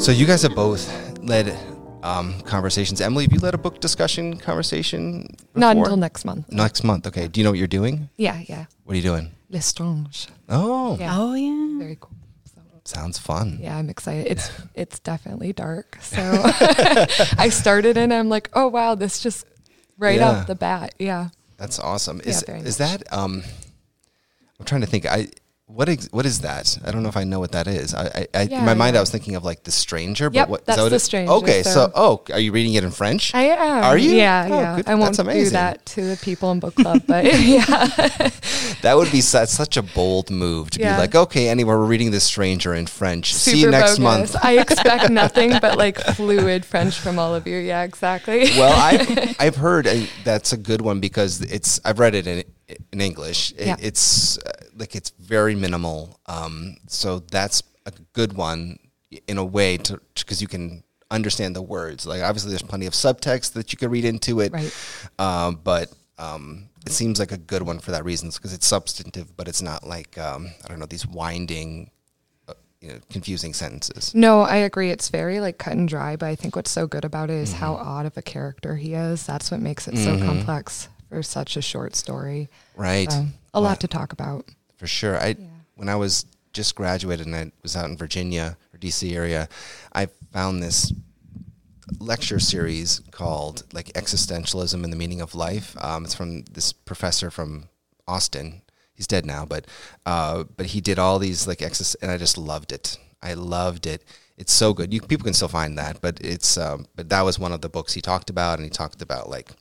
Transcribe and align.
So 0.00 0.12
you 0.12 0.26
guys 0.26 0.42
have 0.42 0.54
both 0.54 0.88
led 1.20 1.56
um, 2.02 2.40
conversations. 2.42 3.00
Emily, 3.02 3.24
have 3.24 3.32
you 3.32 3.38
led 3.38 3.54
a 3.54 3.58
book 3.58 3.80
discussion 3.80 4.38
conversation? 4.38 5.36
Not 5.54 5.76
until 5.76 5.96
next 5.96 6.24
month. 6.24 6.50
next 6.50 6.82
month. 6.84 7.06
Okay. 7.06 7.28
Do 7.28 7.38
you 7.38 7.44
know 7.44 7.50
what 7.50 7.58
you're 7.58 7.68
doing? 7.68 8.08
Yeah, 8.16 8.40
yeah. 8.48 8.64
What 8.84 8.94
are 8.94 8.96
you 8.96 9.02
doing? 9.02 9.30
L'Étranger. 9.50 10.28
Oh, 10.48 10.96
Yeah. 10.98 11.16
Oh 11.18 11.34
yeah. 11.34 11.78
Very 11.78 11.98
cool. 12.00 12.16
So, 12.54 12.60
sounds 12.84 13.18
fun. 13.18 13.58
yeah, 13.60 13.76
I'm 13.76 13.90
excited. 13.90 14.26
It's 14.30 14.50
it's 14.74 14.98
definitely 15.00 15.52
dark. 15.52 15.98
So 16.02 16.20
I 17.38 17.50
started 17.50 17.96
and 17.98 18.12
I'm 18.12 18.28
like, 18.30 18.48
oh 18.54 18.68
wow, 18.68 18.94
this 18.94 19.20
just 19.20 19.44
right 19.98 20.16
Yeah. 20.18 20.30
off 20.30 20.46
the 20.46 20.54
bat. 20.54 20.94
Yeah. 20.98 21.28
That's 21.58 21.78
awesome. 21.78 22.20
Is 22.24 22.42
very 22.42 22.60
is 22.60 22.80
much. 22.80 22.90
that 23.00 23.12
um? 23.12 23.42
I'm 24.58 24.64
trying 24.64 24.80
to 24.80 24.86
think. 24.86 25.04
I 25.06 25.28
what 25.72 25.88
ex- 25.88 26.08
what 26.10 26.26
is 26.26 26.40
that? 26.40 26.78
I 26.84 26.90
don't 26.90 27.02
know 27.02 27.08
if 27.08 27.16
I 27.16 27.24
know 27.24 27.38
what 27.40 27.52
that 27.52 27.66
is. 27.66 27.94
I, 27.94 28.04
I, 28.06 28.26
I 28.34 28.42
in 28.42 28.64
my 28.64 28.74
mind 28.74 28.94
yeah. 28.94 29.00
I 29.00 29.02
was 29.02 29.10
thinking 29.10 29.34
of 29.36 29.44
like 29.44 29.62
the 29.64 29.70
stranger. 29.70 30.28
But 30.30 30.36
Yep, 30.36 30.48
what, 30.48 30.60
is 30.60 30.66
that's 30.66 30.82
that 30.82 30.90
The 30.90 30.98
Stranger, 31.00 31.32
Okay, 31.32 31.62
so, 31.62 31.70
so- 31.70 31.92
oh, 31.94 32.22
are 32.32 32.40
you 32.40 32.52
reading 32.52 32.74
it 32.74 32.84
in 32.84 32.90
French? 32.90 33.34
I 33.34 33.42
am. 33.42 33.84
Are 33.84 33.96
you? 33.98 34.10
Yeah, 34.12 34.48
Oh, 34.50 34.60
yeah. 34.60 34.76
good. 34.76 34.88
I 34.88 34.94
won't 34.96 35.16
do 35.16 35.50
that 35.50 35.86
to 35.86 36.00
the 36.02 36.16
people 36.16 36.50
in 36.52 36.60
book 36.60 36.74
club, 36.74 37.02
but 37.06 37.24
yeah. 37.40 37.64
that 38.82 38.94
would 38.96 39.10
be 39.12 39.20
such, 39.20 39.48
such 39.48 39.76
a 39.76 39.82
bold 39.82 40.30
move 40.30 40.70
to 40.70 40.80
Yeah. 40.80 40.94
be 40.96 41.00
like, 41.00 41.14
okay, 41.14 41.48
anyway, 41.48 41.74
we're 41.74 41.84
reading 41.84 42.10
the 42.10 42.20
stranger 42.20 42.74
in 42.74 42.86
French. 42.86 43.34
See 43.34 43.52
you 43.52 43.56
Super 43.66 43.70
next 43.72 43.90
bogus. 43.98 44.32
month. 44.32 44.36
I 44.42 44.58
expect 44.58 45.10
nothing 45.22 45.52
but 45.60 45.78
like 45.78 45.98
fluid 46.14 46.64
French 46.64 46.98
from 46.98 47.18
all 47.18 47.34
of 47.34 47.46
you. 47.46 47.58
Yeah, 47.58 47.82
exactly. 47.82 48.44
well, 48.56 48.74
I've 48.78 49.36
I've 49.40 49.56
heard 49.56 49.86
uh, 49.86 50.04
that's 50.24 50.52
a 50.52 50.56
good 50.56 50.80
one 50.80 51.00
because 51.00 51.40
it's 51.42 51.80
I've 51.84 51.98
read 51.98 52.14
it 52.14 52.26
in 52.26 52.44
in 52.92 53.00
English. 53.00 53.52
It, 53.56 53.66
Yeah. 53.66 53.76
It's 53.80 54.38
uh, 54.38 54.50
like 54.80 54.96
it's 54.96 55.10
very 55.10 55.54
minimal. 55.54 56.18
Um, 56.26 56.76
so 56.88 57.20
that's 57.20 57.62
a 57.86 57.92
good 58.14 58.32
one 58.32 58.78
in 59.28 59.38
a 59.38 59.44
way 59.44 59.76
to 59.76 60.00
because 60.14 60.40
you 60.42 60.48
can 60.48 60.82
understand 61.10 61.54
the 61.54 61.62
words. 61.62 62.06
Like 62.06 62.22
obviously, 62.22 62.50
there's 62.50 62.62
plenty 62.62 62.86
of 62.86 62.94
subtext 62.94 63.52
that 63.52 63.72
you 63.72 63.78
could 63.78 63.90
read 63.90 64.04
into 64.04 64.40
it. 64.40 64.52
Right. 64.52 64.74
Um, 65.18 65.60
but 65.62 65.92
um, 66.18 66.68
it 66.86 66.92
seems 66.92 67.18
like 67.18 67.32
a 67.32 67.38
good 67.38 67.62
one 67.62 67.78
for 67.78 67.90
that 67.92 68.04
reason 68.04 68.30
because 68.30 68.52
it's 68.52 68.66
substantive, 68.66 69.36
but 69.36 69.48
it's 69.48 69.62
not 69.62 69.86
like 69.86 70.18
um, 70.18 70.50
I 70.64 70.68
don't 70.68 70.78
know 70.78 70.86
these 70.86 71.06
winding, 71.06 71.90
uh, 72.48 72.54
you 72.80 72.88
know, 72.88 72.98
confusing 73.10 73.52
sentences. 73.54 74.14
No, 74.14 74.42
I 74.42 74.56
agree. 74.56 74.90
It's 74.90 75.08
very 75.08 75.40
like 75.40 75.58
cut 75.58 75.74
and 75.74 75.88
dry, 75.88 76.16
but 76.16 76.26
I 76.26 76.36
think 76.36 76.56
what's 76.56 76.70
so 76.70 76.86
good 76.86 77.04
about 77.04 77.30
it 77.30 77.36
is 77.36 77.52
how 77.52 77.74
Mm-hmm. 77.74 77.88
odd 77.88 78.06
of 78.06 78.16
a 78.16 78.22
character 78.22 78.76
he 78.76 78.94
is. 78.94 79.26
That's 79.26 79.50
what 79.50 79.60
makes 79.60 79.88
it 79.88 79.96
so 79.98 80.18
complex 80.18 80.88
for 81.08 81.22
such 81.22 81.56
a 81.56 81.62
short 81.62 81.96
story. 81.96 82.48
Right. 82.76 83.10
So, 83.10 83.26
a 83.52 83.60
lot 83.60 83.80
to 83.80 83.88
talk 83.88 84.12
about. 84.12 84.44
For 84.80 84.86
sure. 84.86 85.20
I 85.20 85.36
when 85.74 85.90
I 85.90 85.96
was 85.96 86.24
just 86.54 86.74
graduated 86.74 87.26
and 87.26 87.36
I 87.36 87.52
was 87.62 87.76
out 87.76 87.90
in 87.90 87.98
Virginia 87.98 88.56
or 88.72 88.78
DC 88.78 89.14
area, 89.14 89.46
I 89.92 90.06
found 90.32 90.62
this 90.62 90.90
lecture 91.98 92.38
series 92.38 93.02
called 93.10 93.64
like 93.74 93.88
existentialism 93.92 94.82
and 94.82 94.90
the 94.90 94.96
meaning 94.96 95.20
of 95.20 95.34
life. 95.34 95.76
Um, 95.84 96.06
it's 96.06 96.14
from 96.14 96.44
this 96.44 96.72
professor 96.72 97.30
from 97.30 97.68
Austin. 98.08 98.62
He's 98.94 99.06
dead 99.06 99.26
now, 99.26 99.44
but 99.44 99.66
uh, 100.06 100.44
but 100.56 100.64
he 100.64 100.80
did 100.80 100.98
all 100.98 101.18
these 101.18 101.46
like 101.46 101.60
exist, 101.60 101.98
and 102.00 102.10
I 102.10 102.16
just 102.16 102.38
loved 102.38 102.72
it. 102.72 102.96
I 103.22 103.34
loved 103.34 103.86
it. 103.86 104.02
It's 104.38 104.54
so 104.54 104.72
good. 104.72 104.94
You 104.94 105.02
people 105.02 105.24
can 105.24 105.34
still 105.34 105.48
find 105.48 105.76
that, 105.76 106.00
but 106.00 106.18
it's 106.22 106.56
um, 106.56 106.86
but 106.96 107.10
that 107.10 107.20
was 107.20 107.38
one 107.38 107.52
of 107.52 107.60
the 107.60 107.68
books 107.68 107.92
he 107.92 108.00
talked 108.00 108.30
about, 108.30 108.58
and 108.58 108.64
he 108.64 108.70
talked 108.70 109.02
about 109.02 109.28
like 109.28 109.52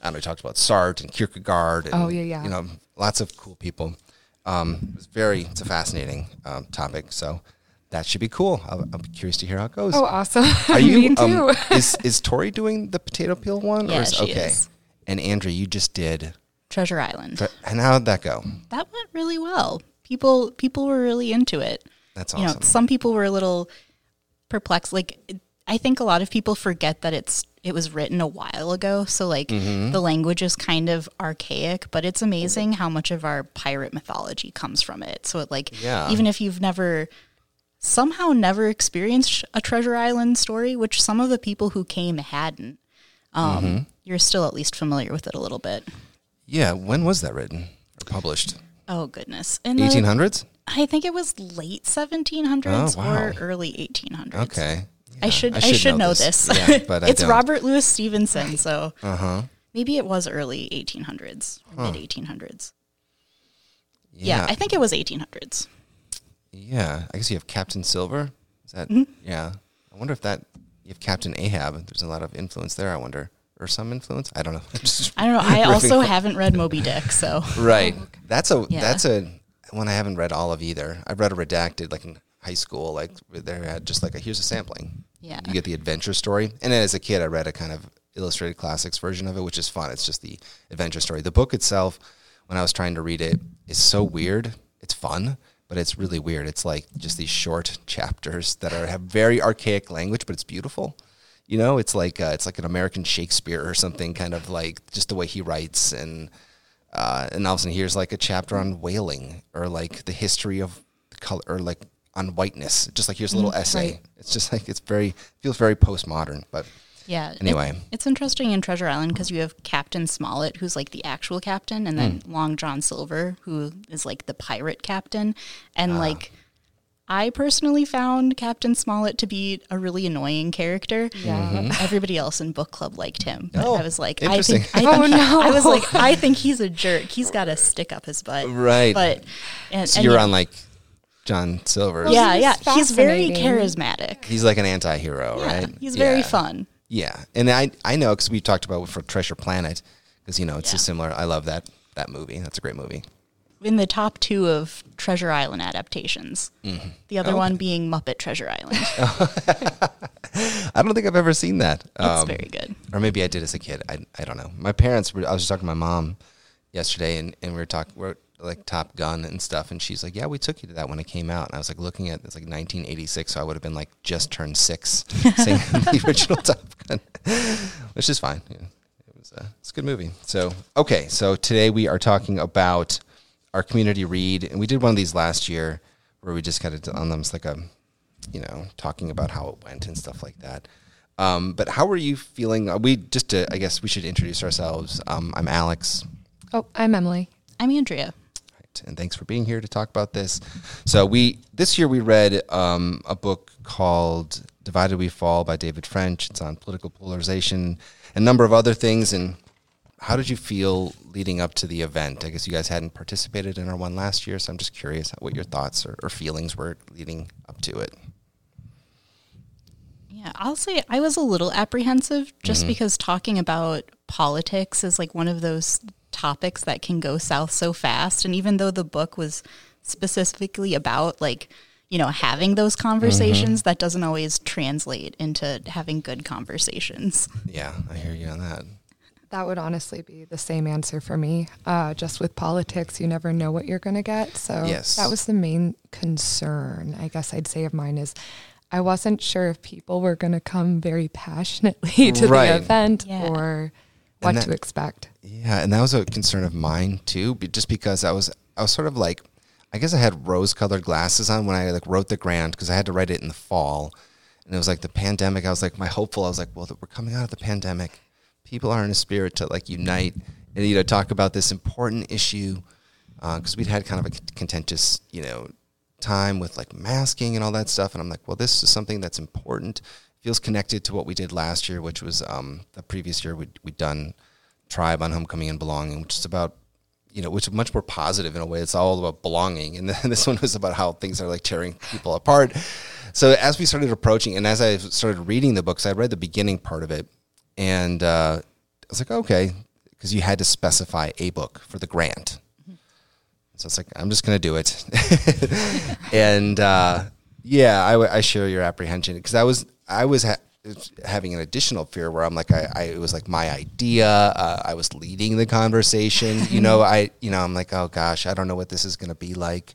I 0.00 0.04
don't 0.06 0.14
know, 0.14 0.16
he 0.16 0.22
talked 0.22 0.40
about 0.40 0.54
Sartre 0.54 1.02
and 1.02 1.12
Kierkegaard. 1.12 1.84
And, 1.84 1.94
Oh, 1.94 2.08
yeah, 2.08 2.22
yeah. 2.22 2.42
You 2.42 2.48
know, 2.48 2.66
lots 2.96 3.20
of 3.20 3.36
cool 3.36 3.54
people. 3.56 3.96
Um, 4.44 4.94
it's 4.96 5.06
very, 5.06 5.42
it's 5.42 5.60
a 5.60 5.64
fascinating 5.64 6.26
um, 6.44 6.66
topic. 6.72 7.06
So 7.12 7.40
that 7.90 8.06
should 8.06 8.20
be 8.20 8.28
cool. 8.28 8.60
I'll, 8.68 8.80
I'll 8.92 8.98
be 8.98 9.08
curious 9.10 9.36
to 9.38 9.46
hear 9.46 9.58
how 9.58 9.66
it 9.66 9.72
goes. 9.72 9.94
Oh, 9.94 10.04
awesome. 10.04 10.44
Are 10.68 10.80
you? 10.90 11.10
Me 11.10 11.14
too. 11.14 11.22
um, 11.50 11.56
is 11.70 11.96
is 12.02 12.20
Tori 12.20 12.50
doing 12.50 12.90
the 12.90 12.98
potato 12.98 13.34
peel 13.34 13.60
one? 13.60 13.88
Yeah, 13.88 14.00
is, 14.02 14.12
she 14.14 14.24
okay. 14.24 14.46
is. 14.46 14.68
And 15.06 15.20
Andrew, 15.20 15.50
you 15.50 15.66
just 15.66 15.94
did. 15.94 16.34
Treasure 16.70 16.98
Island. 17.00 17.46
And 17.64 17.80
how 17.80 17.98
did 17.98 18.06
that 18.06 18.22
go? 18.22 18.42
that 18.70 18.88
went 18.92 19.08
really 19.12 19.38
well. 19.38 19.80
People 20.04 20.50
people 20.52 20.86
were 20.86 21.00
really 21.02 21.32
into 21.32 21.60
it. 21.60 21.84
That's 22.14 22.32
You 22.34 22.40
awesome. 22.44 22.60
know, 22.60 22.64
some 22.64 22.86
people 22.86 23.12
were 23.12 23.24
a 23.24 23.30
little 23.30 23.68
perplexed. 24.48 24.92
Like 24.92 25.18
it- 25.28 25.40
I 25.66 25.78
think 25.78 26.00
a 26.00 26.04
lot 26.04 26.22
of 26.22 26.30
people 26.30 26.54
forget 26.56 27.02
that 27.02 27.12
it's 27.14 27.44
it 27.62 27.72
was 27.74 27.92
written 27.94 28.20
a 28.20 28.26
while 28.26 28.72
ago, 28.72 29.04
so 29.04 29.26
like 29.28 29.48
Mm-hmm. 29.48 29.92
the 29.92 30.00
language 30.00 30.42
is 30.42 30.56
kind 30.56 30.88
of 30.88 31.08
archaic, 31.20 31.90
but 31.90 32.04
it's 32.04 32.20
amazing 32.22 32.72
how 32.74 32.88
much 32.88 33.10
of 33.10 33.24
our 33.24 33.44
pirate 33.44 33.92
mythology 33.94 34.50
comes 34.50 34.82
from 34.82 35.02
it. 35.02 35.26
So 35.26 35.38
it 35.38 35.50
like 35.50 35.80
Yeah. 35.82 36.10
even 36.10 36.26
if 36.26 36.40
you've 36.40 36.60
never 36.60 37.08
somehow 37.78 38.28
never 38.32 38.68
experienced 38.68 39.44
a 39.54 39.60
Treasure 39.60 39.96
Island 39.96 40.38
story, 40.38 40.76
which 40.76 41.02
some 41.02 41.20
of 41.20 41.30
the 41.30 41.38
people 41.38 41.70
who 41.70 41.84
came 41.84 42.18
hadn't, 42.18 42.78
um, 43.32 43.64
Mm-hmm. 43.64 43.82
you're 44.04 44.18
still 44.18 44.44
at 44.46 44.54
least 44.54 44.74
familiar 44.76 45.12
with 45.12 45.26
it 45.26 45.34
a 45.34 45.40
little 45.40 45.58
bit. 45.58 45.86
yeah. 46.46 46.72
When 46.72 47.04
was 47.04 47.20
that 47.22 47.34
written 47.34 47.64
or 48.00 48.04
published? 48.06 48.56
Oh 48.88 49.06
goodness! 49.06 49.60
In 49.64 49.76
the- 49.76 49.84
1800s. 49.84 50.44
I 50.68 50.86
think 50.86 51.04
it 51.04 51.12
was 51.14 51.38
late 51.38 51.84
1700s 51.84 52.94
Oh, 52.96 53.00
wow. 53.00 53.14
or 53.14 53.34
early 53.38 53.72
1800s. 53.72 54.34
Okay. 54.44 54.86
I 55.20 55.26
Yeah, 55.26 55.30
should 55.30 55.54
I 55.56 55.72
should, 55.72 55.96
know, 55.96 56.14
this. 56.14 56.48
Yeah, 56.52 56.78
but 56.88 57.02
it's 57.02 57.20
don't. 57.20 57.30
Robert 57.30 57.62
Louis 57.62 57.84
Stevenson, 57.84 58.56
so 58.56 58.92
Uh 59.02 59.16
huh. 59.16 59.42
maybe 59.74 59.96
it 59.96 60.06
was 60.06 60.26
early 60.28 60.68
1800s, 60.72 61.60
mid 61.76 61.94
1800s. 61.94 62.72
Yeah. 64.14 64.46
I 64.48 64.54
think 64.54 64.72
it 64.72 64.80
was 64.80 64.92
1800s. 64.92 65.66
Yeah, 66.52 67.04
I 67.12 67.16
guess 67.16 67.30
you 67.30 67.36
have 67.36 67.46
Captain 67.46 67.82
Silver. 67.82 68.30
Is 68.66 68.72
that? 68.72 68.88
Mm-hmm. 68.88 69.10
Yeah. 69.24 69.52
I 69.92 69.96
wonder 69.96 70.12
if 70.12 70.20
that 70.22 70.44
you 70.84 70.88
have 70.90 71.00
Captain 71.00 71.34
Ahab. 71.38 71.86
There's 71.86 72.02
a 72.02 72.06
lot 72.06 72.22
of 72.22 72.34
influence 72.34 72.74
there. 72.74 72.90
I 72.92 72.96
wonder, 72.96 73.30
or 73.58 73.66
some 73.66 73.90
influence. 73.92 74.30
I 74.36 74.42
don't 74.42 74.54
know. 74.54 74.62
I 75.16 75.24
don't 75.26 75.32
know. 75.34 75.40
I 75.42 75.62
also 75.62 76.00
Riffing. 76.00 76.06
haven't 76.06 76.36
read 76.36 76.54
Moby 76.54 76.80
Dick, 76.80 77.04
so 77.12 77.42
right. 77.58 77.94
That's 78.26 78.50
a 78.50 78.66
Yeah. 78.68 78.80
that's 78.80 79.04
a 79.06 79.40
one 79.70 79.88
I 79.88 79.92
haven't 79.92 80.16
read 80.16 80.32
all 80.32 80.52
of 80.52 80.62
either. 80.62 81.02
I've 81.06 81.20
read 81.20 81.32
a 81.32 81.34
redacted 81.34 81.90
like 81.90 82.04
in 82.04 82.18
high 82.42 82.54
school. 82.54 82.92
Like 82.92 83.12
they 83.30 83.54
had 83.54 83.86
just 83.86 84.02
like 84.02 84.14
a 84.14 84.18
here's 84.18 84.38
a 84.38 84.42
sampling. 84.42 85.04
Yeah. 85.20 85.40
You 85.46 85.52
get 85.52 85.64
the 85.64 85.74
adventure 85.74 86.14
story, 86.14 86.52
and 86.62 86.72
then 86.72 86.82
as 86.82 86.94
a 86.94 87.00
kid, 87.00 87.22
I 87.22 87.26
read 87.26 87.46
a 87.46 87.52
kind 87.52 87.72
of 87.72 87.88
illustrated 88.16 88.56
classics 88.56 88.98
version 88.98 89.26
of 89.26 89.36
it, 89.36 89.42
which 89.42 89.58
is 89.58 89.68
fun. 89.68 89.90
It's 89.90 90.04
just 90.04 90.22
the 90.22 90.38
adventure 90.70 91.00
story. 91.00 91.20
The 91.20 91.30
book 91.30 91.54
itself, 91.54 91.98
when 92.46 92.58
I 92.58 92.62
was 92.62 92.72
trying 92.72 92.94
to 92.96 93.02
read 93.02 93.20
it, 93.20 93.40
is 93.66 93.78
so 93.78 94.02
weird. 94.02 94.54
It's 94.80 94.92
fun, 94.92 95.38
but 95.68 95.78
it's 95.78 95.96
really 95.96 96.18
weird. 96.18 96.48
It's 96.48 96.64
like 96.64 96.86
just 96.98 97.16
these 97.16 97.30
short 97.30 97.78
chapters 97.86 98.56
that 98.56 98.72
are 98.72 98.86
have 98.86 99.02
very 99.02 99.40
archaic 99.40 99.90
language, 99.90 100.26
but 100.26 100.34
it's 100.34 100.44
beautiful. 100.44 100.96
You 101.46 101.58
know, 101.58 101.78
it's 101.78 101.94
like 101.94 102.20
uh, 102.20 102.30
it's 102.34 102.46
like 102.46 102.58
an 102.58 102.64
American 102.64 103.04
Shakespeare 103.04 103.66
or 103.66 103.74
something, 103.74 104.14
kind 104.14 104.34
of 104.34 104.50
like 104.50 104.90
just 104.90 105.08
the 105.08 105.14
way 105.14 105.26
he 105.26 105.40
writes, 105.40 105.92
and 105.92 106.30
uh, 106.92 107.28
and 107.30 107.46
all 107.46 107.54
of 107.54 107.60
a 107.60 107.62
sudden 107.62 107.74
here's 107.74 107.96
like 107.96 108.12
a 108.12 108.16
chapter 108.16 108.56
on 108.56 108.80
whaling 108.80 109.42
or 109.54 109.68
like 109.68 110.04
the 110.04 110.12
history 110.12 110.60
of 110.60 110.84
color 111.20 111.42
or 111.46 111.58
like 111.60 111.80
on 112.14 112.34
whiteness. 112.34 112.86
Just 112.94 113.08
like 113.08 113.16
here's 113.18 113.32
a 113.32 113.36
little 113.36 113.52
essay. 113.54 113.92
right. 113.92 114.00
It's 114.18 114.32
just 114.32 114.52
like 114.52 114.68
it's 114.68 114.80
very 114.80 115.14
feels 115.40 115.56
very 115.56 115.74
postmodern, 115.76 116.44
but 116.50 116.66
yeah. 117.06 117.32
it- 117.32 117.38
Anyway. 117.40 117.72
it's 117.90 118.06
interesting 118.06 118.52
in 118.52 118.60
Treasure 118.60 118.86
Island 118.86 119.12
because 119.12 119.30
you 119.30 119.40
have 119.40 119.60
Captain 119.64 120.06
Smollett, 120.06 120.58
who's 120.58 120.76
like 120.76 120.90
the 120.90 121.04
actual 121.04 121.40
captain, 121.40 121.86
and 121.86 121.98
then 121.98 122.20
Hmm. 122.20 122.32
Long 122.32 122.56
John 122.56 122.80
Silver, 122.82 123.36
who 123.42 123.72
is 123.88 124.04
like 124.06 124.26
the 124.26 124.34
pirate 124.34 124.82
captain. 124.82 125.34
Ah. 125.36 125.70
And 125.76 125.98
like, 125.98 126.30
I 127.08 127.30
personally 127.30 127.84
found 127.84 128.36
Captain 128.36 128.74
Smollett 128.74 129.18
to 129.18 129.26
be 129.26 129.60
a 129.70 129.78
really 129.78 130.06
annoying 130.06 130.52
character. 130.52 131.10
Yeah. 131.16 131.76
Everybody 131.80 132.16
else 132.16 132.40
in 132.40 132.52
book 132.52 132.70
club 132.70 132.96
liked 132.96 133.24
him, 133.24 133.50
but 133.52 133.64
Oh, 133.66 133.74
I 133.74 133.82
was 133.82 133.98
like, 133.98 134.22
I 134.22 134.26
interesting. 134.26 134.62
think, 134.62 134.86
I 134.86 134.96
Oh, 135.02 135.06
no. 135.06 135.40
I 135.42 135.50
was 135.50 135.64
like, 135.64 135.92
I 135.94 136.14
think 136.14 136.36
he's 136.38 136.60
a 136.60 136.70
jerk. 136.70 137.02
He's 137.04 137.30
got 137.30 137.46
to 137.46 137.56
stick 137.56 137.90
up 137.92 138.06
his 138.06 138.22
butt, 138.22 138.46
right. 138.50 138.94
But 138.94 139.24
and, 139.72 139.88
so 139.90 139.98
and 139.98 140.04
you're 140.04 140.14
yeah, 140.14 140.22
on 140.22 140.30
like 140.30 140.48
John 141.32 141.60
Silver. 141.64 142.06
yeah, 142.10 142.34
He's 142.34 142.42
yeah, 142.42 142.74
he's 142.74 142.90
very 142.90 143.30
charismatic. 143.30 144.24
He's 144.26 144.44
like 144.44 144.58
an 144.58 144.66
anti-hero, 144.66 145.36
Yeah, 145.38 145.46
right? 145.46 145.74
he's 145.80 145.96
very 145.96 146.18
Yeah. 146.18 146.22
fun. 146.26 146.66
Yeah, 146.88 147.24
and 147.34 147.48
I 147.50 147.70
I 147.84 147.96
know 147.96 148.10
because 148.14 148.28
we 148.30 148.40
talked 148.40 148.64
about 148.66 148.88
for 148.88 149.00
Treasure 149.02 149.34
Planet 149.34 149.80
because 150.24 150.38
you 150.38 150.44
know 150.46 150.58
it's 150.58 150.72
a 150.72 150.76
Yeah. 150.76 150.80
similar. 150.88 151.12
I 151.16 151.24
love 151.24 151.46
that 151.46 151.68
that 151.94 152.08
movie. 152.10 152.38
That's 152.38 152.58
a 152.58 152.60
great 152.60 152.76
movie. 152.76 153.02
in 153.64 153.76
the 153.76 153.86
top 153.86 154.18
two 154.18 154.48
of 154.48 154.82
Treasure 154.96 155.30
Island 155.30 155.62
adaptations. 155.62 156.50
Mm-hmm. 156.64 156.88
The 157.08 157.18
other 157.18 157.36
one 157.36 157.54
being 157.56 157.88
Muppet 157.88 158.18
Treasure 158.18 158.50
Island. 158.50 158.76
I 160.74 160.82
don't 160.82 160.94
think 160.94 161.06
I've 161.06 161.14
ever 161.16 161.32
seen 161.32 161.58
that. 161.58 161.84
It's 161.98 162.04
Um, 162.22 162.26
very 162.26 162.48
good. 162.50 162.74
or 162.92 162.98
maybe 163.00 163.22
I 163.22 163.28
did 163.28 163.42
as 163.42 163.54
a 163.54 163.58
kid. 163.60 163.82
I, 163.88 163.98
I 164.18 164.24
don't 164.24 164.36
know. 164.36 164.50
My 164.58 164.72
parents 164.72 165.14
were. 165.14 165.26
I 165.28 165.32
was 165.32 165.42
just 165.42 165.48
talking 165.48 165.60
to 165.68 165.74
my 165.74 165.74
mom 165.74 166.16
yesterday, 166.72 167.18
and, 167.18 167.36
and 167.42 167.52
we 167.52 167.58
were 167.58 167.66
talking. 167.66 167.92
We're 167.96 168.16
like 168.40 168.66
Top 168.66 168.96
Gun 168.96 169.24
and 169.24 169.40
stuff, 169.40 169.70
and 169.70 169.80
she's 169.80 170.02
like, 170.02 170.16
"Yeah, 170.16 170.26
we 170.26 170.38
took 170.38 170.62
you 170.62 170.68
to 170.68 170.74
that 170.74 170.88
when 170.88 170.98
it 170.98 171.06
came 171.06 171.30
out." 171.30 171.48
And 171.48 171.54
I 171.54 171.58
was 171.58 171.68
like, 171.68 171.78
looking 171.78 172.08
at 172.08 172.24
it's 172.24 172.34
like 172.34 172.44
1986, 172.44 173.32
so 173.32 173.40
I 173.40 173.44
would 173.44 173.54
have 173.54 173.62
been 173.62 173.74
like 173.74 173.90
just 174.02 174.30
turned 174.30 174.56
six, 174.56 175.04
seeing 175.08 175.58
the 175.72 176.02
original 176.06 176.36
Top 176.36 176.58
Gun, 176.88 177.00
which 177.94 178.08
is 178.08 178.18
fine. 178.18 178.42
Yeah, 178.48 178.56
it 179.06 179.18
was 179.18 179.32
uh, 179.32 179.46
it's 179.60 179.70
a 179.70 179.74
good 179.74 179.84
movie. 179.84 180.10
So 180.22 180.52
okay, 180.76 181.06
so 181.08 181.36
today 181.36 181.70
we 181.70 181.88
are 181.88 181.98
talking 181.98 182.38
about 182.38 182.98
our 183.54 183.62
community 183.62 184.04
read, 184.04 184.44
and 184.44 184.58
we 184.58 184.66
did 184.66 184.82
one 184.82 184.90
of 184.90 184.96
these 184.96 185.14
last 185.14 185.48
year 185.48 185.80
where 186.20 186.34
we 186.34 186.42
just 186.42 186.60
kind 186.60 186.74
of 186.74 186.94
on 186.94 187.08
them. 187.08 187.20
It's 187.20 187.32
like 187.32 187.44
a 187.44 187.56
you 188.30 188.40
know, 188.40 188.66
talking 188.76 189.10
about 189.10 189.30
how 189.30 189.48
it 189.48 189.64
went 189.64 189.86
and 189.86 189.96
stuff 189.96 190.22
like 190.22 190.38
that. 190.38 190.68
Um, 191.18 191.52
but 191.54 191.68
how 191.68 191.88
are 191.88 191.96
you 191.96 192.16
feeling? 192.16 192.68
Uh, 192.68 192.78
we 192.78 192.96
just, 192.96 193.30
to, 193.30 193.52
I 193.52 193.58
guess, 193.58 193.82
we 193.82 193.88
should 193.88 194.04
introduce 194.04 194.42
ourselves. 194.42 195.00
Um, 195.06 195.32
I'm 195.36 195.48
Alex. 195.48 196.04
Oh, 196.54 196.66
I'm 196.74 196.94
Emily. 196.94 197.30
I'm 197.58 197.70
Andrea. 197.70 198.12
Right, 198.54 198.82
and 198.84 198.94
thanks 198.94 199.16
for 199.16 199.24
being 199.24 199.46
here 199.46 199.62
to 199.62 199.68
talk 199.68 199.88
about 199.88 200.12
this. 200.12 200.38
So 200.84 201.06
we 201.06 201.38
this 201.54 201.78
year 201.78 201.88
we 201.88 202.00
read 202.00 202.42
um, 202.50 203.00
a 203.06 203.16
book 203.16 203.52
called 203.62 204.42
"Divided 204.62 204.98
We 204.98 205.08
Fall" 205.08 205.44
by 205.44 205.56
David 205.56 205.86
French. 205.86 206.28
It's 206.28 206.42
on 206.42 206.56
political 206.56 206.90
polarization, 206.90 207.78
and 208.14 208.22
a 208.22 208.24
number 208.24 208.44
of 208.44 208.52
other 208.52 208.74
things. 208.74 209.14
And 209.14 209.36
how 210.00 210.14
did 210.14 210.28
you 210.28 210.36
feel 210.36 210.94
leading 211.06 211.40
up 211.40 211.54
to 211.54 211.66
the 211.66 211.80
event? 211.80 212.22
I 212.22 212.28
guess 212.28 212.46
you 212.46 212.52
guys 212.52 212.68
hadn't 212.68 212.92
participated 212.92 213.56
in 213.56 213.70
our 213.70 213.76
one 213.76 213.96
last 213.96 214.26
year, 214.26 214.38
so 214.38 214.52
I'm 214.52 214.58
just 214.58 214.74
curious 214.74 215.10
what 215.20 215.34
your 215.34 215.44
thoughts 215.44 215.86
or, 215.86 215.96
or 216.02 216.10
feelings 216.10 216.54
were 216.54 216.76
leading 216.94 217.30
up 217.48 217.62
to 217.62 217.78
it. 217.78 217.94
Yeah, 220.10 220.32
I'll 220.34 220.56
say 220.56 220.82
I 220.90 221.00
was 221.00 221.16
a 221.16 221.22
little 221.22 221.50
apprehensive 221.50 222.34
just 222.42 222.66
because 222.66 222.98
talking 222.98 223.38
about 223.38 223.84
politics 224.06 224.84
is 224.84 224.98
like 224.98 225.14
one 225.14 225.28
of 225.28 225.40
those 225.40 225.80
topics 226.26 226.62
that 226.64 226.82
can 226.82 227.00
go 227.00 227.18
south 227.18 227.50
so 227.50 227.72
fast. 227.72 228.24
And 228.24 228.34
even 228.34 228.56
though 228.58 228.70
the 228.70 228.84
book 228.84 229.16
was 229.18 229.42
specifically 229.82 230.74
about 230.74 231.20
like, 231.20 231.48
you 231.88 231.98
know, 231.98 232.08
having 232.08 232.54
those 232.54 232.76
conversations, 232.76 233.62
that 233.62 233.78
doesn't 233.78 234.04
always 234.04 234.38
translate 234.38 235.14
into 235.18 235.60
having 235.66 236.00
good 236.00 236.24
conversations. 236.24 237.28
Yeah, 237.44 237.74
I 237.90 237.94
hear 237.96 238.14
you 238.14 238.28
on 238.28 238.38
that. 238.38 238.62
That 239.30 239.46
would 239.46 239.58
honestly 239.58 240.02
be 240.02 240.24
the 240.24 240.38
same 240.38 240.66
answer 240.66 241.00
for 241.00 241.16
me. 241.16 241.48
Uh, 241.66 241.92
just 241.94 242.20
with 242.20 242.36
politics, 242.36 243.00
you 243.00 243.06
never 243.08 243.32
know 243.32 243.50
what 243.50 243.64
you're 243.66 243.78
going 243.80 243.96
to 243.96 244.02
get. 244.02 244.36
So 244.36 244.64
Yes. 244.66 244.96
that 244.96 245.10
was 245.10 245.24
the 245.26 245.32
main 245.34 245.74
concern, 245.90 246.96
I 247.00 247.08
guess 247.08 247.34
I'd 247.34 247.48
say, 247.48 247.64
of 247.64 247.74
mine 247.74 247.98
is 247.98 248.14
I 248.70 248.80
wasn't 248.80 249.20
sure 249.20 249.48
if 249.48 249.60
people 249.60 250.00
were 250.00 250.16
going 250.16 250.32
to 250.32 250.40
come 250.40 250.80
very 250.80 251.08
passionately 251.08 252.12
to 252.20 252.26
Right. 252.28 252.48
the 252.52 252.56
event 252.56 253.04
Yeah. 253.06 253.28
or 253.28 253.72
what 254.24 254.34
that- 254.34 254.44
to 254.44 254.52
expect. 254.52 255.08
Yeah, 255.22 255.60
and 255.60 255.72
that 255.72 255.80
was 255.80 255.94
a 255.94 256.04
concern 256.04 256.44
of 256.44 256.54
mine 256.54 257.00
too, 257.06 257.34
just 257.36 257.68
because 257.68 258.04
I 258.04 258.12
was 258.12 258.30
I 258.56 258.62
was 258.62 258.70
sort 258.70 258.86
of 258.86 258.96
like 258.96 259.22
I 259.72 259.78
guess 259.78 259.94
I 259.94 259.98
had 259.98 260.28
rose-colored 260.28 260.82
glasses 260.82 261.30
on 261.30 261.46
when 261.46 261.56
I 261.56 261.70
like 261.70 261.86
wrote 261.86 262.08
the 262.08 262.16
grant 262.16 262.54
because 262.54 262.68
I 262.68 262.74
had 262.74 262.86
to 262.86 262.92
write 262.92 263.10
it 263.10 263.22
in 263.22 263.28
the 263.28 263.34
fall, 263.34 263.94
and 264.44 264.54
it 264.54 264.58
was 264.58 264.68
like 264.68 264.80
the 264.80 264.88
pandemic. 264.88 265.44
I 265.46 265.50
was 265.50 265.62
like 265.62 265.78
my 265.78 265.86
hopeful. 265.86 266.24
I 266.24 266.28
was 266.28 266.38
like, 266.38 266.50
well, 266.54 266.68
we're 266.80 266.88
coming 266.88 267.14
out 267.14 267.24
of 267.24 267.30
the 267.30 267.36
pandemic. 267.36 268.00
People 268.44 268.70
are 268.70 268.84
in 268.84 268.90
a 268.90 268.94
spirit 268.94 269.34
to 269.36 269.46
like 269.46 269.68
unite 269.68 270.14
and 270.54 270.66
you 270.66 270.74
know 270.74 270.82
talk 270.82 271.10
about 271.10 271.32
this 271.32 271.50
important 271.50 272.12
issue 272.12 272.60
uh, 273.20 273.38
because 273.38 273.56
we'd 273.56 273.66
had 273.66 273.86
kind 273.86 274.04
of 274.04 274.12
a 274.12 274.34
contentious 274.34 275.00
you 275.10 275.22
know 275.22 275.48
time 276.00 276.40
with 276.40 276.56
like 276.56 276.74
masking 276.74 277.36
and 277.36 277.44
all 277.44 277.52
that 277.52 277.68
stuff, 277.68 277.94
and 277.94 278.02
I'm 278.02 278.08
like, 278.10 278.26
well, 278.26 278.36
this 278.36 278.62
is 278.62 278.70
something 278.70 279.00
that's 279.00 279.18
important. 279.18 279.80
Feels 280.22 280.38
connected 280.38 280.84
to 280.84 280.94
what 280.94 281.04
we 281.04 281.14
did 281.14 281.32
last 281.32 281.68
year, 281.68 281.82
which 281.82 282.02
was 282.02 282.22
um, 282.28 282.64
the 282.72 282.82
previous 282.82 283.24
year 283.24 283.34
we'd, 283.34 283.58
we'd 283.62 283.76
done 283.76 284.14
tribe 284.68 285.02
on 285.02 285.12
homecoming 285.12 285.50
and 285.50 285.58
belonging, 285.58 286.00
which 286.00 286.16
is 286.16 286.24
about 286.24 286.56
you 287.12 287.20
know, 287.20 287.30
which 287.30 287.46
is 287.46 287.52
much 287.52 287.74
more 287.74 287.82
positive 287.82 288.34
in 288.34 288.40
a 288.40 288.46
way. 288.46 288.60
It's 288.60 288.74
all 288.74 288.98
about 288.98 289.22
belonging, 289.22 289.76
and 289.76 289.88
then 289.90 290.10
this 290.10 290.26
one 290.26 290.38
was 290.40 290.54
about 290.54 290.74
how 290.74 290.92
things 290.92 291.20
are 291.20 291.28
like 291.28 291.42
tearing 291.42 291.74
people 291.90 292.14
apart. 292.14 292.52
So 293.12 293.32
as 293.32 293.58
we 293.58 293.66
started 293.66 293.90
approaching, 293.90 294.36
and 294.36 294.46
as 294.46 294.60
I 294.60 294.78
started 294.78 295.20
reading 295.22 295.54
the 295.54 295.62
books, 295.62 295.84
I 295.84 295.92
read 295.92 296.10
the 296.10 296.16
beginning 296.16 296.58
part 296.58 296.82
of 296.82 296.90
it, 296.90 297.06
and 297.58 298.02
uh, 298.02 298.40
I 298.40 298.86
was 298.88 299.00
like, 299.00 299.10
okay, 299.10 299.52
because 299.90 300.14
you 300.14 300.22
had 300.22 300.38
to 300.38 300.44
specify 300.44 301.10
a 301.18 301.30
book 301.30 301.60
for 301.68 301.78
the 301.78 301.86
grant. 301.86 302.38
So 303.56 303.66
it's 303.66 303.76
like 303.76 303.88
I'm 303.94 304.08
just 304.08 304.24
going 304.24 304.34
to 304.34 304.40
do 304.40 304.56
it, 304.56 304.84
and 306.12 306.58
uh, 306.58 307.04
yeah, 307.42 307.84
I 307.84 308.20
share 308.22 308.48
your 308.48 308.62
apprehension 308.62 309.14
because 309.16 309.34
I 309.34 309.42
was 309.42 309.66
I 309.92 310.04
was 310.06 310.22
ha- 310.22 310.36
having 311.04 311.34
an 311.34 311.40
additional 311.40 311.84
fear 311.84 312.10
where 312.10 312.24
I'm 312.24 312.34
like 312.34 312.50
I, 312.50 312.68
I 312.74 312.82
it 312.84 312.98
was 312.98 313.12
like 313.12 313.28
my 313.28 313.50
idea. 313.50 314.08
Uh, 314.08 314.62
I 314.64 314.74
was 314.74 314.92
leading 314.94 315.36
the 315.36 315.46
conversation. 315.46 316.40
You 316.50 316.60
know, 316.60 316.80
I 316.96 317.10
you 317.20 317.30
know 317.30 317.40
I'm 317.40 317.54
like 317.54 317.72
oh 317.72 317.88
gosh, 317.88 318.26
I 318.26 318.34
don't 318.34 318.48
know 318.48 318.56
what 318.56 318.68
this 318.68 318.84
is 318.84 318.96
going 318.96 319.10
to 319.10 319.14
be 319.14 319.34
like. 319.34 319.74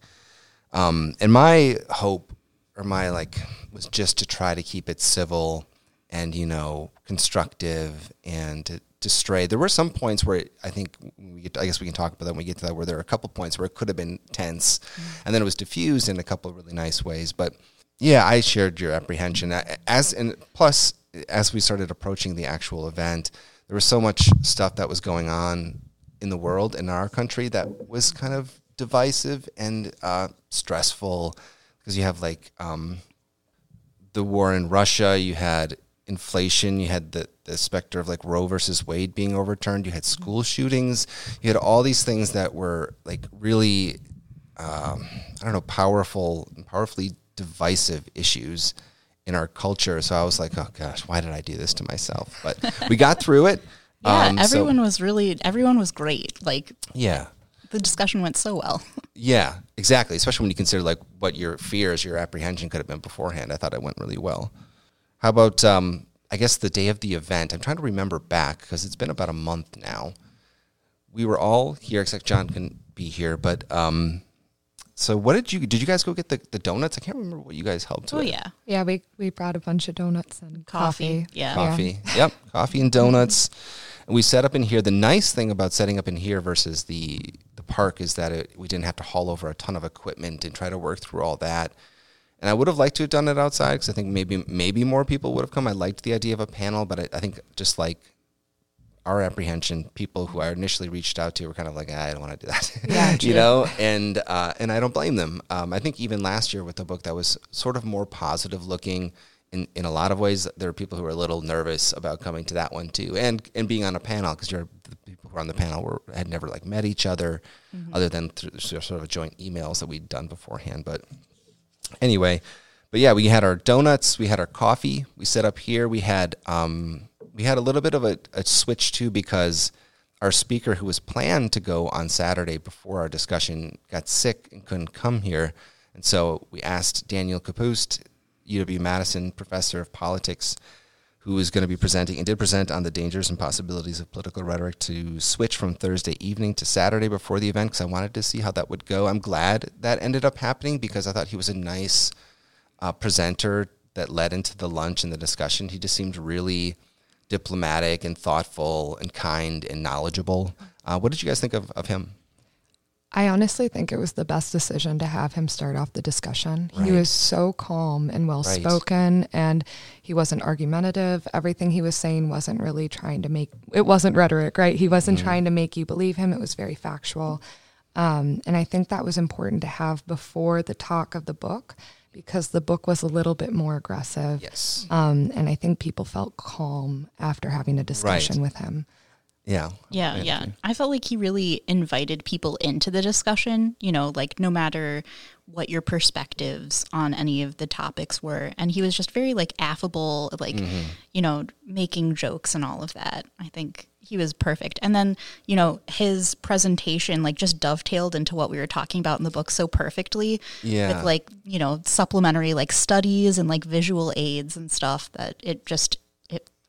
Um, 0.74 1.16
and 1.20 1.32
my 1.32 1.78
hope 1.90 2.34
or 2.76 2.84
my 2.84 3.10
like 3.10 3.38
was 3.72 3.88
just 3.88 4.18
to 4.20 4.26
try 4.26 4.54
to 4.56 4.64
keep 4.64 4.90
it 4.90 5.02
civil 5.02 5.68
and 6.10 6.36
you 6.36 6.46
know 6.46 6.92
constructive 7.06 8.12
and 8.24 8.66
to, 8.66 8.80
to 9.02 9.10
stray. 9.10 9.48
There 9.48 9.60
were 9.60 9.70
some 9.70 9.90
points 9.90 10.24
where 10.24 10.38
it, 10.38 10.54
I 10.64 10.70
think 10.70 10.98
we 11.18 11.42
get, 11.42 11.58
I 11.58 11.66
guess 11.66 11.80
we 11.80 11.88
can 11.88 11.94
talk 11.94 12.14
about 12.14 12.26
that 12.26 12.32
when 12.32 12.40
we 12.40 12.44
get 12.44 12.58
to 12.58 12.66
that 12.68 12.76
where 12.76 12.86
there 12.86 12.98
are 12.98 13.02
a 13.02 13.06
couple 13.06 13.30
points 13.30 13.58
where 13.58 13.66
it 13.66 13.76
could 13.76 13.88
have 13.88 13.98
been 13.98 14.20
tense, 14.32 14.80
and 15.26 15.34
then 15.34 15.42
it 15.42 15.46
was 15.46 15.56
diffused 15.56 16.10
in 16.10 16.20
a 16.20 16.24
couple 16.24 16.52
of 16.52 16.58
really 16.58 16.74
nice 16.74 17.04
ways. 17.04 17.32
But 17.32 17.54
yeah, 18.00 18.26
I 18.26 18.42
shared 18.42 18.80
your 18.80 18.92
apprehension. 18.92 19.54
As 19.88 20.14
and 20.14 20.36
plus 20.54 20.94
as 21.30 21.54
we 21.54 21.60
started 21.60 21.90
approaching 21.90 22.36
the 22.36 22.46
actual 22.46 22.88
event, 22.88 23.32
there 23.68 23.76
was 23.76 23.86
so 23.86 24.00
much 24.00 24.30
stuff 24.42 24.76
that 24.76 24.90
was 24.90 25.00
going 25.00 25.30
on 25.30 25.82
in 26.22 26.30
the 26.30 26.38
world 26.38 26.76
in 26.76 26.90
our 26.90 27.10
country 27.10 27.48
that 27.50 27.90
was 27.90 28.12
kind 28.12 28.34
of 28.34 28.62
divisive 28.78 29.50
and 29.58 29.94
uh, 30.02 30.28
stressful. 30.50 31.36
Because 31.80 31.98
you 31.98 32.04
have 32.04 32.22
like 32.22 32.52
um, 32.60 32.98
the 34.14 34.24
war 34.24 34.54
in 34.54 34.70
Russia, 34.70 35.18
you 35.18 35.34
had 35.36 35.78
inflation, 36.06 36.80
you 36.80 36.88
had 36.88 37.12
the, 37.12 37.28
the 37.46 37.58
specter 37.58 38.00
of 38.00 38.08
like 38.08 38.24
Roe 38.24 38.48
versus 38.48 38.86
Wade 38.86 39.16
being 39.16 39.36
overturned, 39.36 39.86
you 39.86 39.92
had 39.92 40.06
school 40.06 40.44
shootings, 40.44 41.08
you 41.42 41.50
had 41.50 41.58
all 41.58 41.84
these 41.84 42.04
things 42.04 42.32
that 42.34 42.54
were 42.54 42.96
like 43.06 43.26
really, 43.32 43.98
um, 44.58 45.08
I 45.42 45.44
don't 45.44 45.54
know, 45.54 45.62
powerful, 45.62 46.52
powerfully 46.66 47.12
divisive 47.38 48.04
issues 48.14 48.74
in 49.26 49.36
our 49.36 49.48
culture. 49.48 50.02
So 50.02 50.16
I 50.16 50.24
was 50.24 50.40
like, 50.40 50.58
oh 50.58 50.68
gosh, 50.74 51.08
why 51.08 51.22
did 51.22 51.32
I 51.32 51.40
do 51.42 51.56
this 51.56 51.74
to 51.76 51.86
myself? 51.88 52.38
But 52.44 52.58
we 52.90 52.98
got 52.98 53.22
through 53.22 53.48
it. 53.48 53.62
Yeah, 54.04 54.28
Um, 54.28 54.38
so- 54.38 54.44
everyone 54.44 54.80
was 54.80 55.02
really 55.02 55.38
everyone 55.42 55.80
was 55.80 55.92
great. 55.92 56.40
Like 56.46 56.72
yeah. 56.94 57.28
the 57.72 57.80
discussion 57.80 58.22
went 58.22 58.38
so 58.38 58.56
well. 58.56 58.82
Yeah, 59.20 59.56
exactly. 59.78 60.16
Especially 60.16 60.44
when 60.44 60.52
you 60.52 60.56
consider 60.56 60.84
like 60.84 61.00
what 61.18 61.36
your 61.36 61.58
fears, 61.58 62.06
your 62.06 62.18
apprehension 62.18 62.70
could 62.70 62.78
have 62.78 62.86
been 62.86 63.00
beforehand. 63.00 63.52
I 63.52 63.56
thought 63.56 63.74
it 63.74 63.82
went 63.82 63.98
really 64.00 64.20
well. 64.20 64.52
How 65.18 65.30
about 65.30 65.64
um, 65.64 66.06
I 66.30 66.38
guess 66.38 66.58
the 66.58 66.70
day 66.70 66.90
of 66.90 67.00
the 67.00 67.16
event? 67.16 67.52
I'm 67.52 67.60
trying 67.60 67.78
to 67.78 67.82
remember 67.82 68.20
back 68.20 68.60
because 68.62 68.86
it's 68.86 68.96
been 68.96 69.10
about 69.10 69.30
a 69.30 69.34
month 69.34 69.76
now. 69.76 70.14
We 71.12 71.26
were 71.26 71.40
all 71.40 71.74
here, 71.74 72.02
except 72.02 72.26
John 72.28 72.48
can 72.48 72.78
be 72.94 73.10
here. 73.10 73.38
But 73.38 73.64
um, 73.72 74.22
so 75.00 75.16
what 75.16 75.34
did 75.34 75.54
you 75.54 75.60
did 75.68 75.80
you 75.80 75.86
guys 75.86 76.02
go 76.04 76.14
get 76.16 76.28
the, 76.30 76.42
the 76.52 76.58
donuts? 76.58 76.98
I 76.98 77.02
can't 77.02 77.16
remember 77.18 77.38
what 77.40 77.54
you 77.54 77.64
guys 77.64 77.84
helped. 77.84 78.12
Oh 78.14 78.18
with. 78.18 78.28
yeah, 78.30 78.48
Yeah, 78.66 78.82
we, 78.82 79.04
we 79.20 79.30
brought 79.30 79.56
a 79.56 79.60
bunch 79.60 79.88
of 79.88 79.94
donuts 79.94 80.42
and 80.42 80.66
Coffee, 80.66 81.22
coffee. 81.26 81.40
yeah. 81.40 81.54
coffee. 81.54 82.00
Yep, 82.16 82.32
coffee 82.52 82.82
and 82.82 82.92
donuts. 82.92 83.52
And 84.08 84.16
we 84.16 84.24
set 84.24 84.44
up 84.44 84.56
in 84.56 84.64
here. 84.64 84.82
The 84.82 84.90
nice 84.90 85.32
thing 85.34 85.52
about 85.52 85.72
setting 85.72 86.00
up 86.00 86.08
in 86.08 86.16
here 86.16 86.42
versus 86.42 86.86
the 86.86 87.20
the 87.56 87.62
park 87.64 88.02
is 88.02 88.16
that 88.16 88.32
it, 88.32 88.52
we 88.58 88.68
didn't 88.68 88.86
have 88.86 88.96
to 88.96 89.04
haul 89.04 89.30
over 89.30 89.48
a 89.50 89.54
ton 89.54 89.76
of 89.76 89.84
equipment 89.84 90.44
and 90.44 90.56
try 90.56 90.70
to 90.70 90.78
work 90.80 91.00
through 91.00 91.22
all 91.22 91.38
that. 91.38 91.74
And 92.40 92.50
I 92.50 92.54
would 92.56 92.68
have 92.68 92.78
liked 92.80 92.96
to 92.98 93.04
have 93.04 93.10
done 93.12 93.28
it 93.28 93.38
outside 93.38 93.74
because 93.76 93.90
I 93.90 93.94
think 93.94 94.08
maybe 94.08 94.44
maybe 94.48 94.84
more 94.84 95.06
people 95.06 95.34
would 95.36 95.42
have 95.42 95.52
come. 95.52 95.68
I 95.68 95.74
liked 95.74 96.02
the 96.04 96.14
idea 96.14 96.34
of 96.34 96.40
a 96.40 96.48
panel, 96.48 96.86
but 96.86 97.00
I, 97.00 97.08
I 97.14 97.20
think 97.20 97.40
just 97.56 97.78
like 97.78 98.00
our 99.08 99.22
apprehension, 99.22 99.90
people 99.96 100.28
who 100.28 100.42
I 100.42 100.52
initially 100.52 100.90
reached 100.90 101.18
out 101.18 101.34
to 101.36 101.48
were 101.48 101.54
kind 101.54 101.70
of 101.70 101.76
like, 101.76 101.90
"Ah, 101.92 102.04
I 102.04 102.12
don't 102.12 102.20
want 102.20 102.40
to 102.40 102.46
do 102.46 102.52
that, 102.52 102.78
Yeah, 102.88 103.18
you 103.22 103.34
know, 103.34 103.66
and 103.80 104.22
uh, 104.28 104.54
and 104.60 104.72
I 104.72 104.80
don't 104.80 104.94
blame 104.94 105.16
them. 105.16 105.42
Um, 105.50 105.72
I 105.72 105.80
think 105.80 106.00
even 106.00 106.22
last 106.22 106.54
year 106.54 106.64
with 106.64 106.76
the 106.76 106.86
book 106.86 107.04
that 107.04 107.16
was 107.16 107.38
sort 107.52 107.78
of 107.78 107.86
more 107.86 108.06
positive 108.06 108.68
looking. 108.68 109.14
In, 109.54 109.66
in 109.76 109.86
a 109.86 109.92
lot 109.92 110.12
of 110.12 110.20
ways, 110.20 110.46
there 110.58 110.68
are 110.68 110.74
people 110.74 110.98
who 110.98 111.06
are 111.06 111.10
a 111.10 111.16
little 111.16 111.42
nervous 111.42 111.94
about 111.94 112.20
coming 112.20 112.44
to 112.46 112.54
that 112.56 112.74
one 112.74 112.90
too, 112.90 113.16
and 113.18 113.42
and 113.56 113.66
being 113.66 113.86
on 113.86 113.96
a 113.96 114.00
panel 114.00 114.36
because 114.36 114.52
you're 114.52 114.68
the 114.84 114.98
people 115.06 115.30
who 115.30 115.38
are 115.38 115.40
on 115.40 115.48
the 115.48 115.54
panel 115.54 115.82
were 115.82 116.02
had 116.14 116.28
never 116.28 116.50
like 116.50 116.66
met 116.66 116.84
each 116.84 117.06
other, 117.06 117.42
other 117.94 118.10
than 118.10 118.30
through 118.30 118.60
sort 118.60 118.92
of 118.92 119.08
joint 119.08 119.38
emails 119.38 119.80
that 119.80 119.88
we'd 119.88 120.10
done 120.10 120.28
beforehand. 120.28 120.84
But 120.84 121.06
anyway, 122.02 122.42
but 122.92 123.00
yeah, 123.00 123.14
we 123.14 123.28
had 123.28 123.46
our 123.46 123.56
donuts, 123.56 124.20
we 124.20 124.28
had 124.28 124.40
our 124.40 124.48
coffee, 124.48 125.06
we 125.16 125.24
set 125.24 125.46
up 125.46 125.60
here. 125.60 125.88
We 125.88 126.02
had 126.02 126.36
um, 126.46 127.07
we 127.38 127.44
had 127.44 127.60
a 127.60 127.62
little 127.62 127.82
bit 127.82 127.94
of 127.94 128.04
a, 128.04 128.18
a 128.34 128.44
switch 128.44 128.92
too 128.92 129.12
because 129.12 129.72
our 130.22 130.32
speaker 130.32 130.76
who 130.76 130.88
was 130.88 131.00
planned 131.00 131.54
to 131.54 131.60
go 131.60 131.88
on 131.90 132.10
Saturday 132.10 132.58
before 132.58 133.00
our 133.00 133.08
discussion 133.08 133.78
got 133.92 134.10
sick 134.10 134.50
and 134.52 134.66
couldn't 134.66 134.92
come 134.92 135.22
here, 135.22 135.54
and 135.94 136.04
so 136.04 136.48
we 136.50 136.62
asked 136.64 137.08
Daniel 137.08 137.40
Kapust, 137.40 138.02
UW 138.50 138.80
Madison 138.80 139.32
professor 139.32 139.80
of 139.80 139.94
politics, 139.94 140.56
who 141.20 141.36
was 141.36 141.52
going 141.52 141.62
to 141.62 141.68
be 141.68 141.78
presenting 141.78 142.18
and 142.18 142.26
did 142.26 142.40
present 142.40 142.72
on 142.72 142.82
the 142.82 142.90
dangers 142.90 143.30
and 143.30 143.38
possibilities 143.38 144.00
of 144.00 144.12
political 144.12 144.42
rhetoric 144.42 144.80
to 144.80 145.20
switch 145.20 145.58
from 145.58 145.76
Thursday 145.76 146.16
evening 146.20 146.56
to 146.56 146.66
Saturday 146.66 147.08
before 147.08 147.40
the 147.40 147.50
event 147.50 147.72
because 147.72 147.82
I 147.82 147.86
wanted 147.86 148.16
to 148.16 148.24
see 148.24 148.40
how 148.40 148.52
that 148.52 148.70
would 148.70 148.86
go. 148.86 149.08
I'm 149.08 149.20
glad 149.20 149.70
that 149.82 150.02
ended 150.02 150.26
up 150.26 150.40
happening 150.40 150.80
because 150.80 151.06
I 151.06 151.12
thought 151.12 151.28
he 151.28 151.38
was 151.38 151.50
a 151.50 151.58
nice 151.58 152.10
uh, 152.80 152.94
presenter 152.94 153.68
that 153.94 154.10
led 154.10 154.34
into 154.34 154.58
the 154.58 154.70
lunch 154.70 155.04
and 155.04 155.14
the 155.14 155.18
discussion. 155.18 155.70
He 155.70 155.78
just 155.78 155.96
seemed 155.96 156.18
really 156.18 156.78
diplomatic 157.30 158.04
and 158.04 158.18
thoughtful 158.18 158.98
and 158.98 159.14
kind 159.14 159.66
and 159.66 159.84
knowledgeable. 159.84 160.56
Uh, 160.86 161.00
what 161.00 161.12
did 161.12 161.22
you 161.22 161.28
guys 161.28 161.40
think 161.40 161.54
of, 161.54 161.72
of 161.72 161.88
him? 161.88 162.12
I 163.12 163.30
honestly 163.30 163.70
think 163.70 163.92
it 163.92 163.98
was 163.98 164.14
the 164.14 164.26
best 164.26 164.52
decision 164.52 165.00
to 165.00 165.06
have 165.06 165.34
him 165.34 165.48
start 165.48 165.78
off 165.78 165.94
the 165.94 166.02
discussion. 166.02 166.72
Right. 166.76 166.88
He 166.88 166.92
was 166.92 167.10
so 167.10 167.54
calm 167.54 168.10
and 168.10 168.28
well 168.28 168.44
spoken 168.44 169.28
and 169.32 169.64
he 170.02 170.14
wasn't 170.14 170.44
argumentative. 170.44 171.26
Everything 171.34 171.72
he 171.72 171.82
was 171.82 171.96
saying 171.96 172.30
wasn't 172.30 172.62
really 172.62 172.90
trying 172.90 173.22
to 173.22 173.30
make 173.30 173.50
it 173.74 173.86
wasn't 173.86 174.18
rhetoric, 174.18 174.58
right? 174.58 174.76
He 174.76 174.90
wasn't 174.90 175.20
trying 175.20 175.46
to 175.46 175.52
make 175.52 175.78
you 175.78 175.86
believe 175.86 176.18
him. 176.18 176.34
It 176.34 176.40
was 176.40 176.56
very 176.56 176.76
factual. 176.76 177.42
Um, 177.96 178.42
and 178.46 178.56
I 178.56 178.64
think 178.66 178.90
that 178.90 179.06
was 179.06 179.18
important 179.18 179.62
to 179.62 179.68
have 179.68 180.06
before 180.06 180.62
the 180.62 180.76
talk 180.76 181.16
of 181.16 181.26
the 181.26 181.34
book 181.34 181.76
because 182.18 182.50
the 182.50 182.62
book 182.62 182.88
was 182.88 183.04
a 183.04 183.08
little 183.08 183.36
bit 183.36 183.54
more 183.54 183.76
aggressive. 183.76 184.42
Yes. 184.42 184.88
Um, 184.90 185.32
and 185.36 185.48
I 185.48 185.56
think 185.56 185.80
people 185.80 186.04
felt 186.04 186.36
calm 186.36 187.10
after 187.20 187.50
having 187.50 187.80
a 187.80 187.84
discussion 187.84 188.42
with 188.42 188.56
him. 188.56 188.86
Yeah. 189.48 189.70
Yeah, 189.90 190.18
yeah. 190.18 190.46
I 190.62 190.74
felt 190.74 190.92
like 190.92 191.06
he 191.06 191.16
really 191.16 191.62
invited 191.68 192.26
people 192.26 192.58
into 192.58 192.92
the 192.92 193.02
discussion, 193.02 193.78
you 193.80 193.94
know, 193.94 194.12
like 194.14 194.42
no 194.42 194.50
matter 194.50 195.04
what 195.46 195.70
your 195.70 195.80
perspectives 195.80 196.86
on 196.92 197.14
any 197.14 197.42
of 197.42 197.56
the 197.56 197.66
topics 197.66 198.22
were. 198.22 198.52
And 198.58 198.70
he 198.70 198.82
was 198.82 198.96
just 198.96 199.12
very 199.12 199.34
like 199.34 199.54
affable, 199.58 200.30
like, 200.38 200.58
mm-hmm. 200.58 200.90
you 201.14 201.22
know, 201.22 201.46
making 201.66 202.16
jokes 202.16 202.54
and 202.56 202.66
all 202.66 202.84
of 202.84 202.92
that. 202.94 203.26
I 203.40 203.48
think 203.48 203.88
he 204.00 204.18
was 204.18 204.34
perfect. 204.34 204.80
And 204.82 204.94
then, 204.94 205.16
you 205.46 205.56
know, 205.56 205.80
his 205.88 206.36
presentation 206.36 207.24
like 207.24 207.36
just 207.36 207.62
dovetailed 207.62 208.16
into 208.16 208.36
what 208.36 208.50
we 208.50 208.58
were 208.58 208.68
talking 208.68 209.00
about 209.00 209.22
in 209.22 209.24
the 209.24 209.32
book 209.32 209.50
so 209.50 209.66
perfectly 209.66 210.42
Yeah. 210.62 210.90
with 210.98 211.06
like, 211.06 211.30
you 211.46 211.58
know, 211.58 211.82
supplementary 211.86 212.54
like 212.54 212.74
studies 212.74 213.38
and 213.38 213.48
like 213.48 213.64
visual 213.64 214.12
aids 214.18 214.58
and 214.58 214.70
stuff 214.70 215.10
that 215.14 215.38
it 215.42 215.66
just 215.66 216.00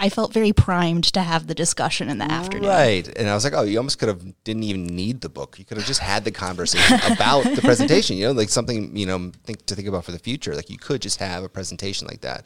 I 0.00 0.08
felt 0.08 0.32
very 0.32 0.52
primed 0.52 1.04
to 1.14 1.22
have 1.22 1.48
the 1.48 1.54
discussion 1.54 2.08
in 2.08 2.18
the 2.18 2.30
afternoon. 2.30 2.68
Right. 2.68 3.08
And 3.18 3.28
I 3.28 3.34
was 3.34 3.42
like, 3.42 3.52
oh, 3.52 3.62
you 3.62 3.78
almost 3.78 3.98
could 3.98 4.08
have 4.08 4.22
didn't 4.44 4.62
even 4.62 4.86
need 4.86 5.22
the 5.22 5.28
book. 5.28 5.58
You 5.58 5.64
could 5.64 5.76
have 5.76 5.86
just 5.86 6.00
had 6.00 6.24
the 6.24 6.30
conversation 6.30 7.00
about 7.10 7.42
the 7.42 7.60
presentation, 7.64 8.16
you 8.16 8.26
know, 8.26 8.32
like 8.32 8.48
something, 8.48 8.96
you 8.96 9.06
know, 9.06 9.32
think 9.44 9.66
to 9.66 9.74
think 9.74 9.88
about 9.88 10.04
for 10.04 10.12
the 10.12 10.18
future. 10.20 10.54
Like 10.54 10.70
you 10.70 10.78
could 10.78 11.02
just 11.02 11.18
have 11.18 11.42
a 11.42 11.48
presentation 11.48 12.06
like 12.06 12.20
that. 12.20 12.44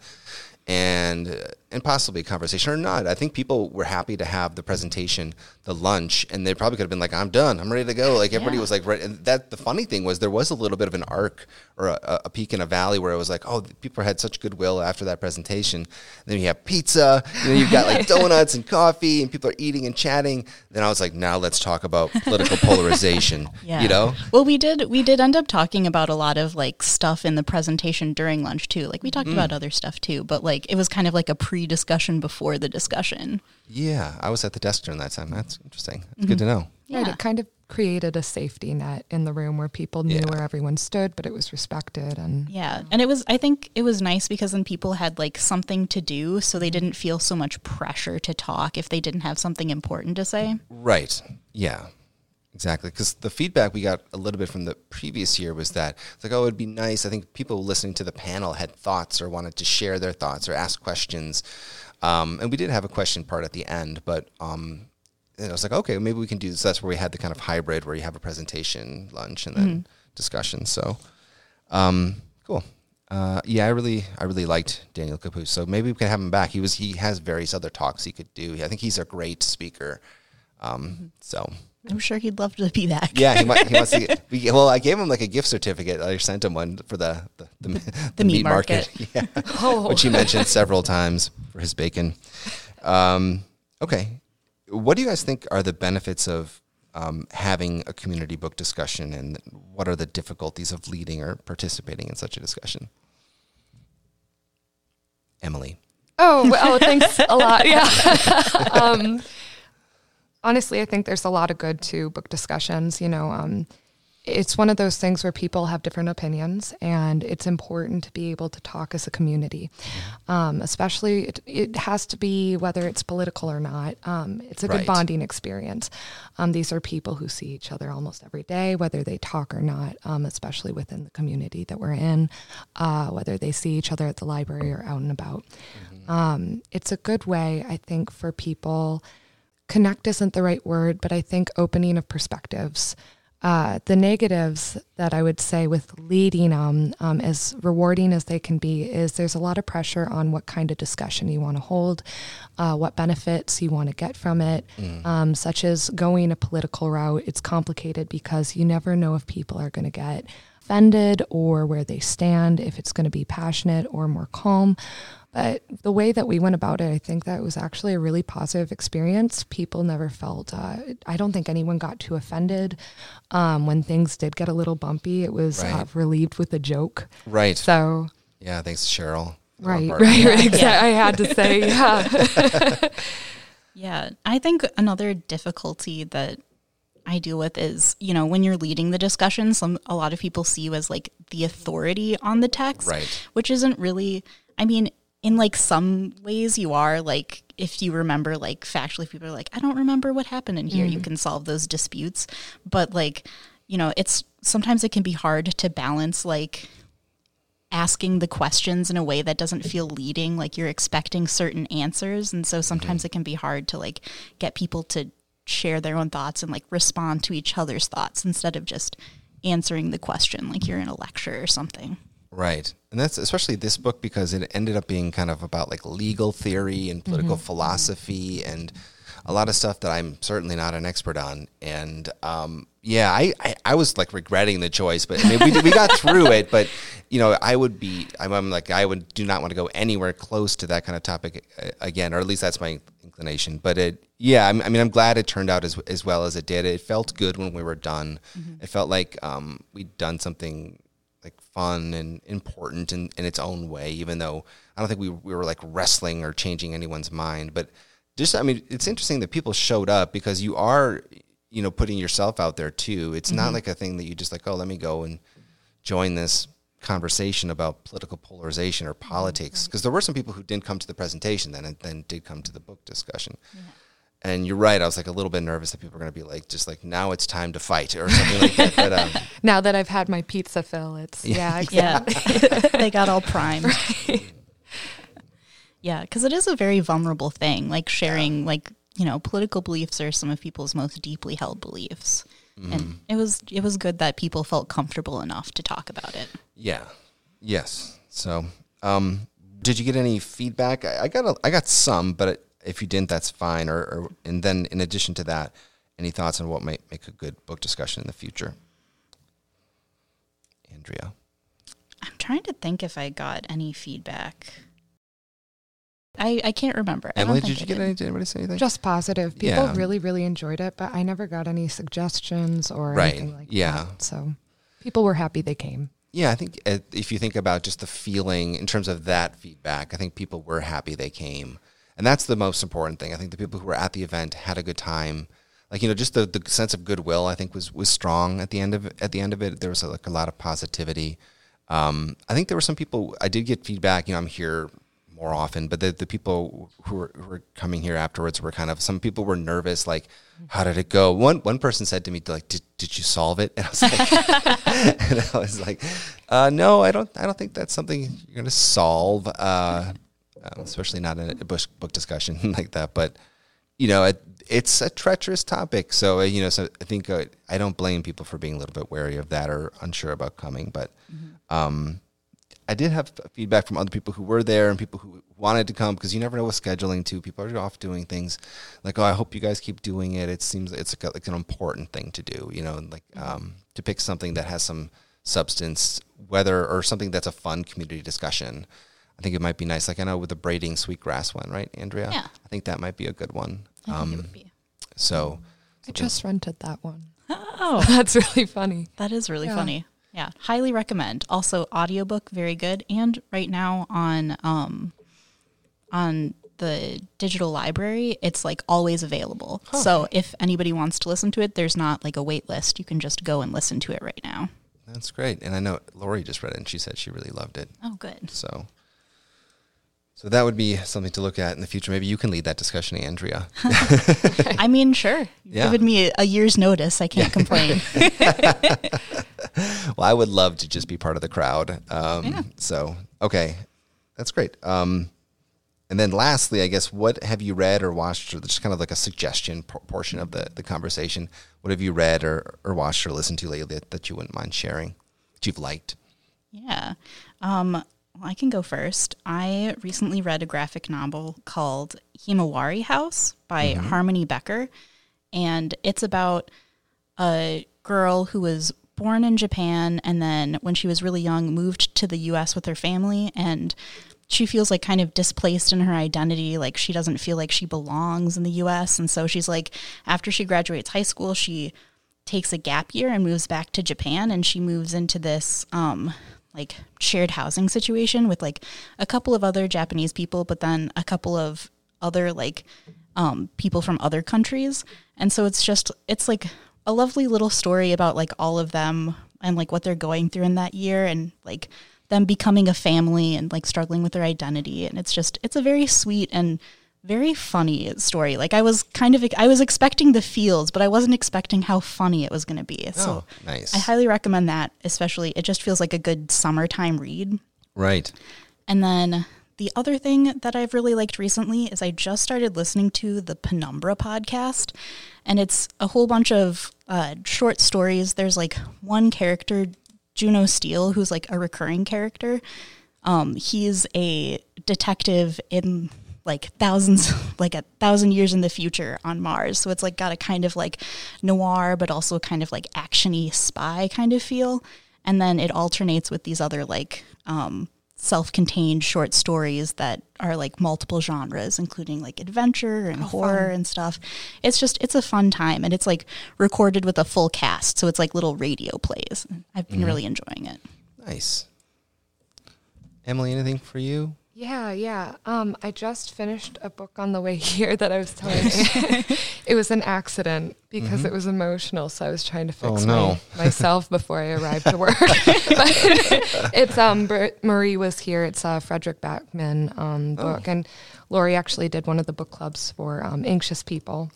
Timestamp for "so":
46.41-46.59, 47.19-47.37, 70.67-70.99, 75.49-75.67, 81.21-81.51, 177.57-178.09, 212.47-212.61, 298.09-298.45, 324.03-324.35, 365.93-366.21, 366.51-366.69, 394.97-395.39, 409.79-410.09, 418.31-418.67, 420.23-420.29, 432.57-432.95, 469.11-469.27, 485.33-485.45, 502.95-503.25, 529.59-529.71, 547.79-547.87, 561.89-562.07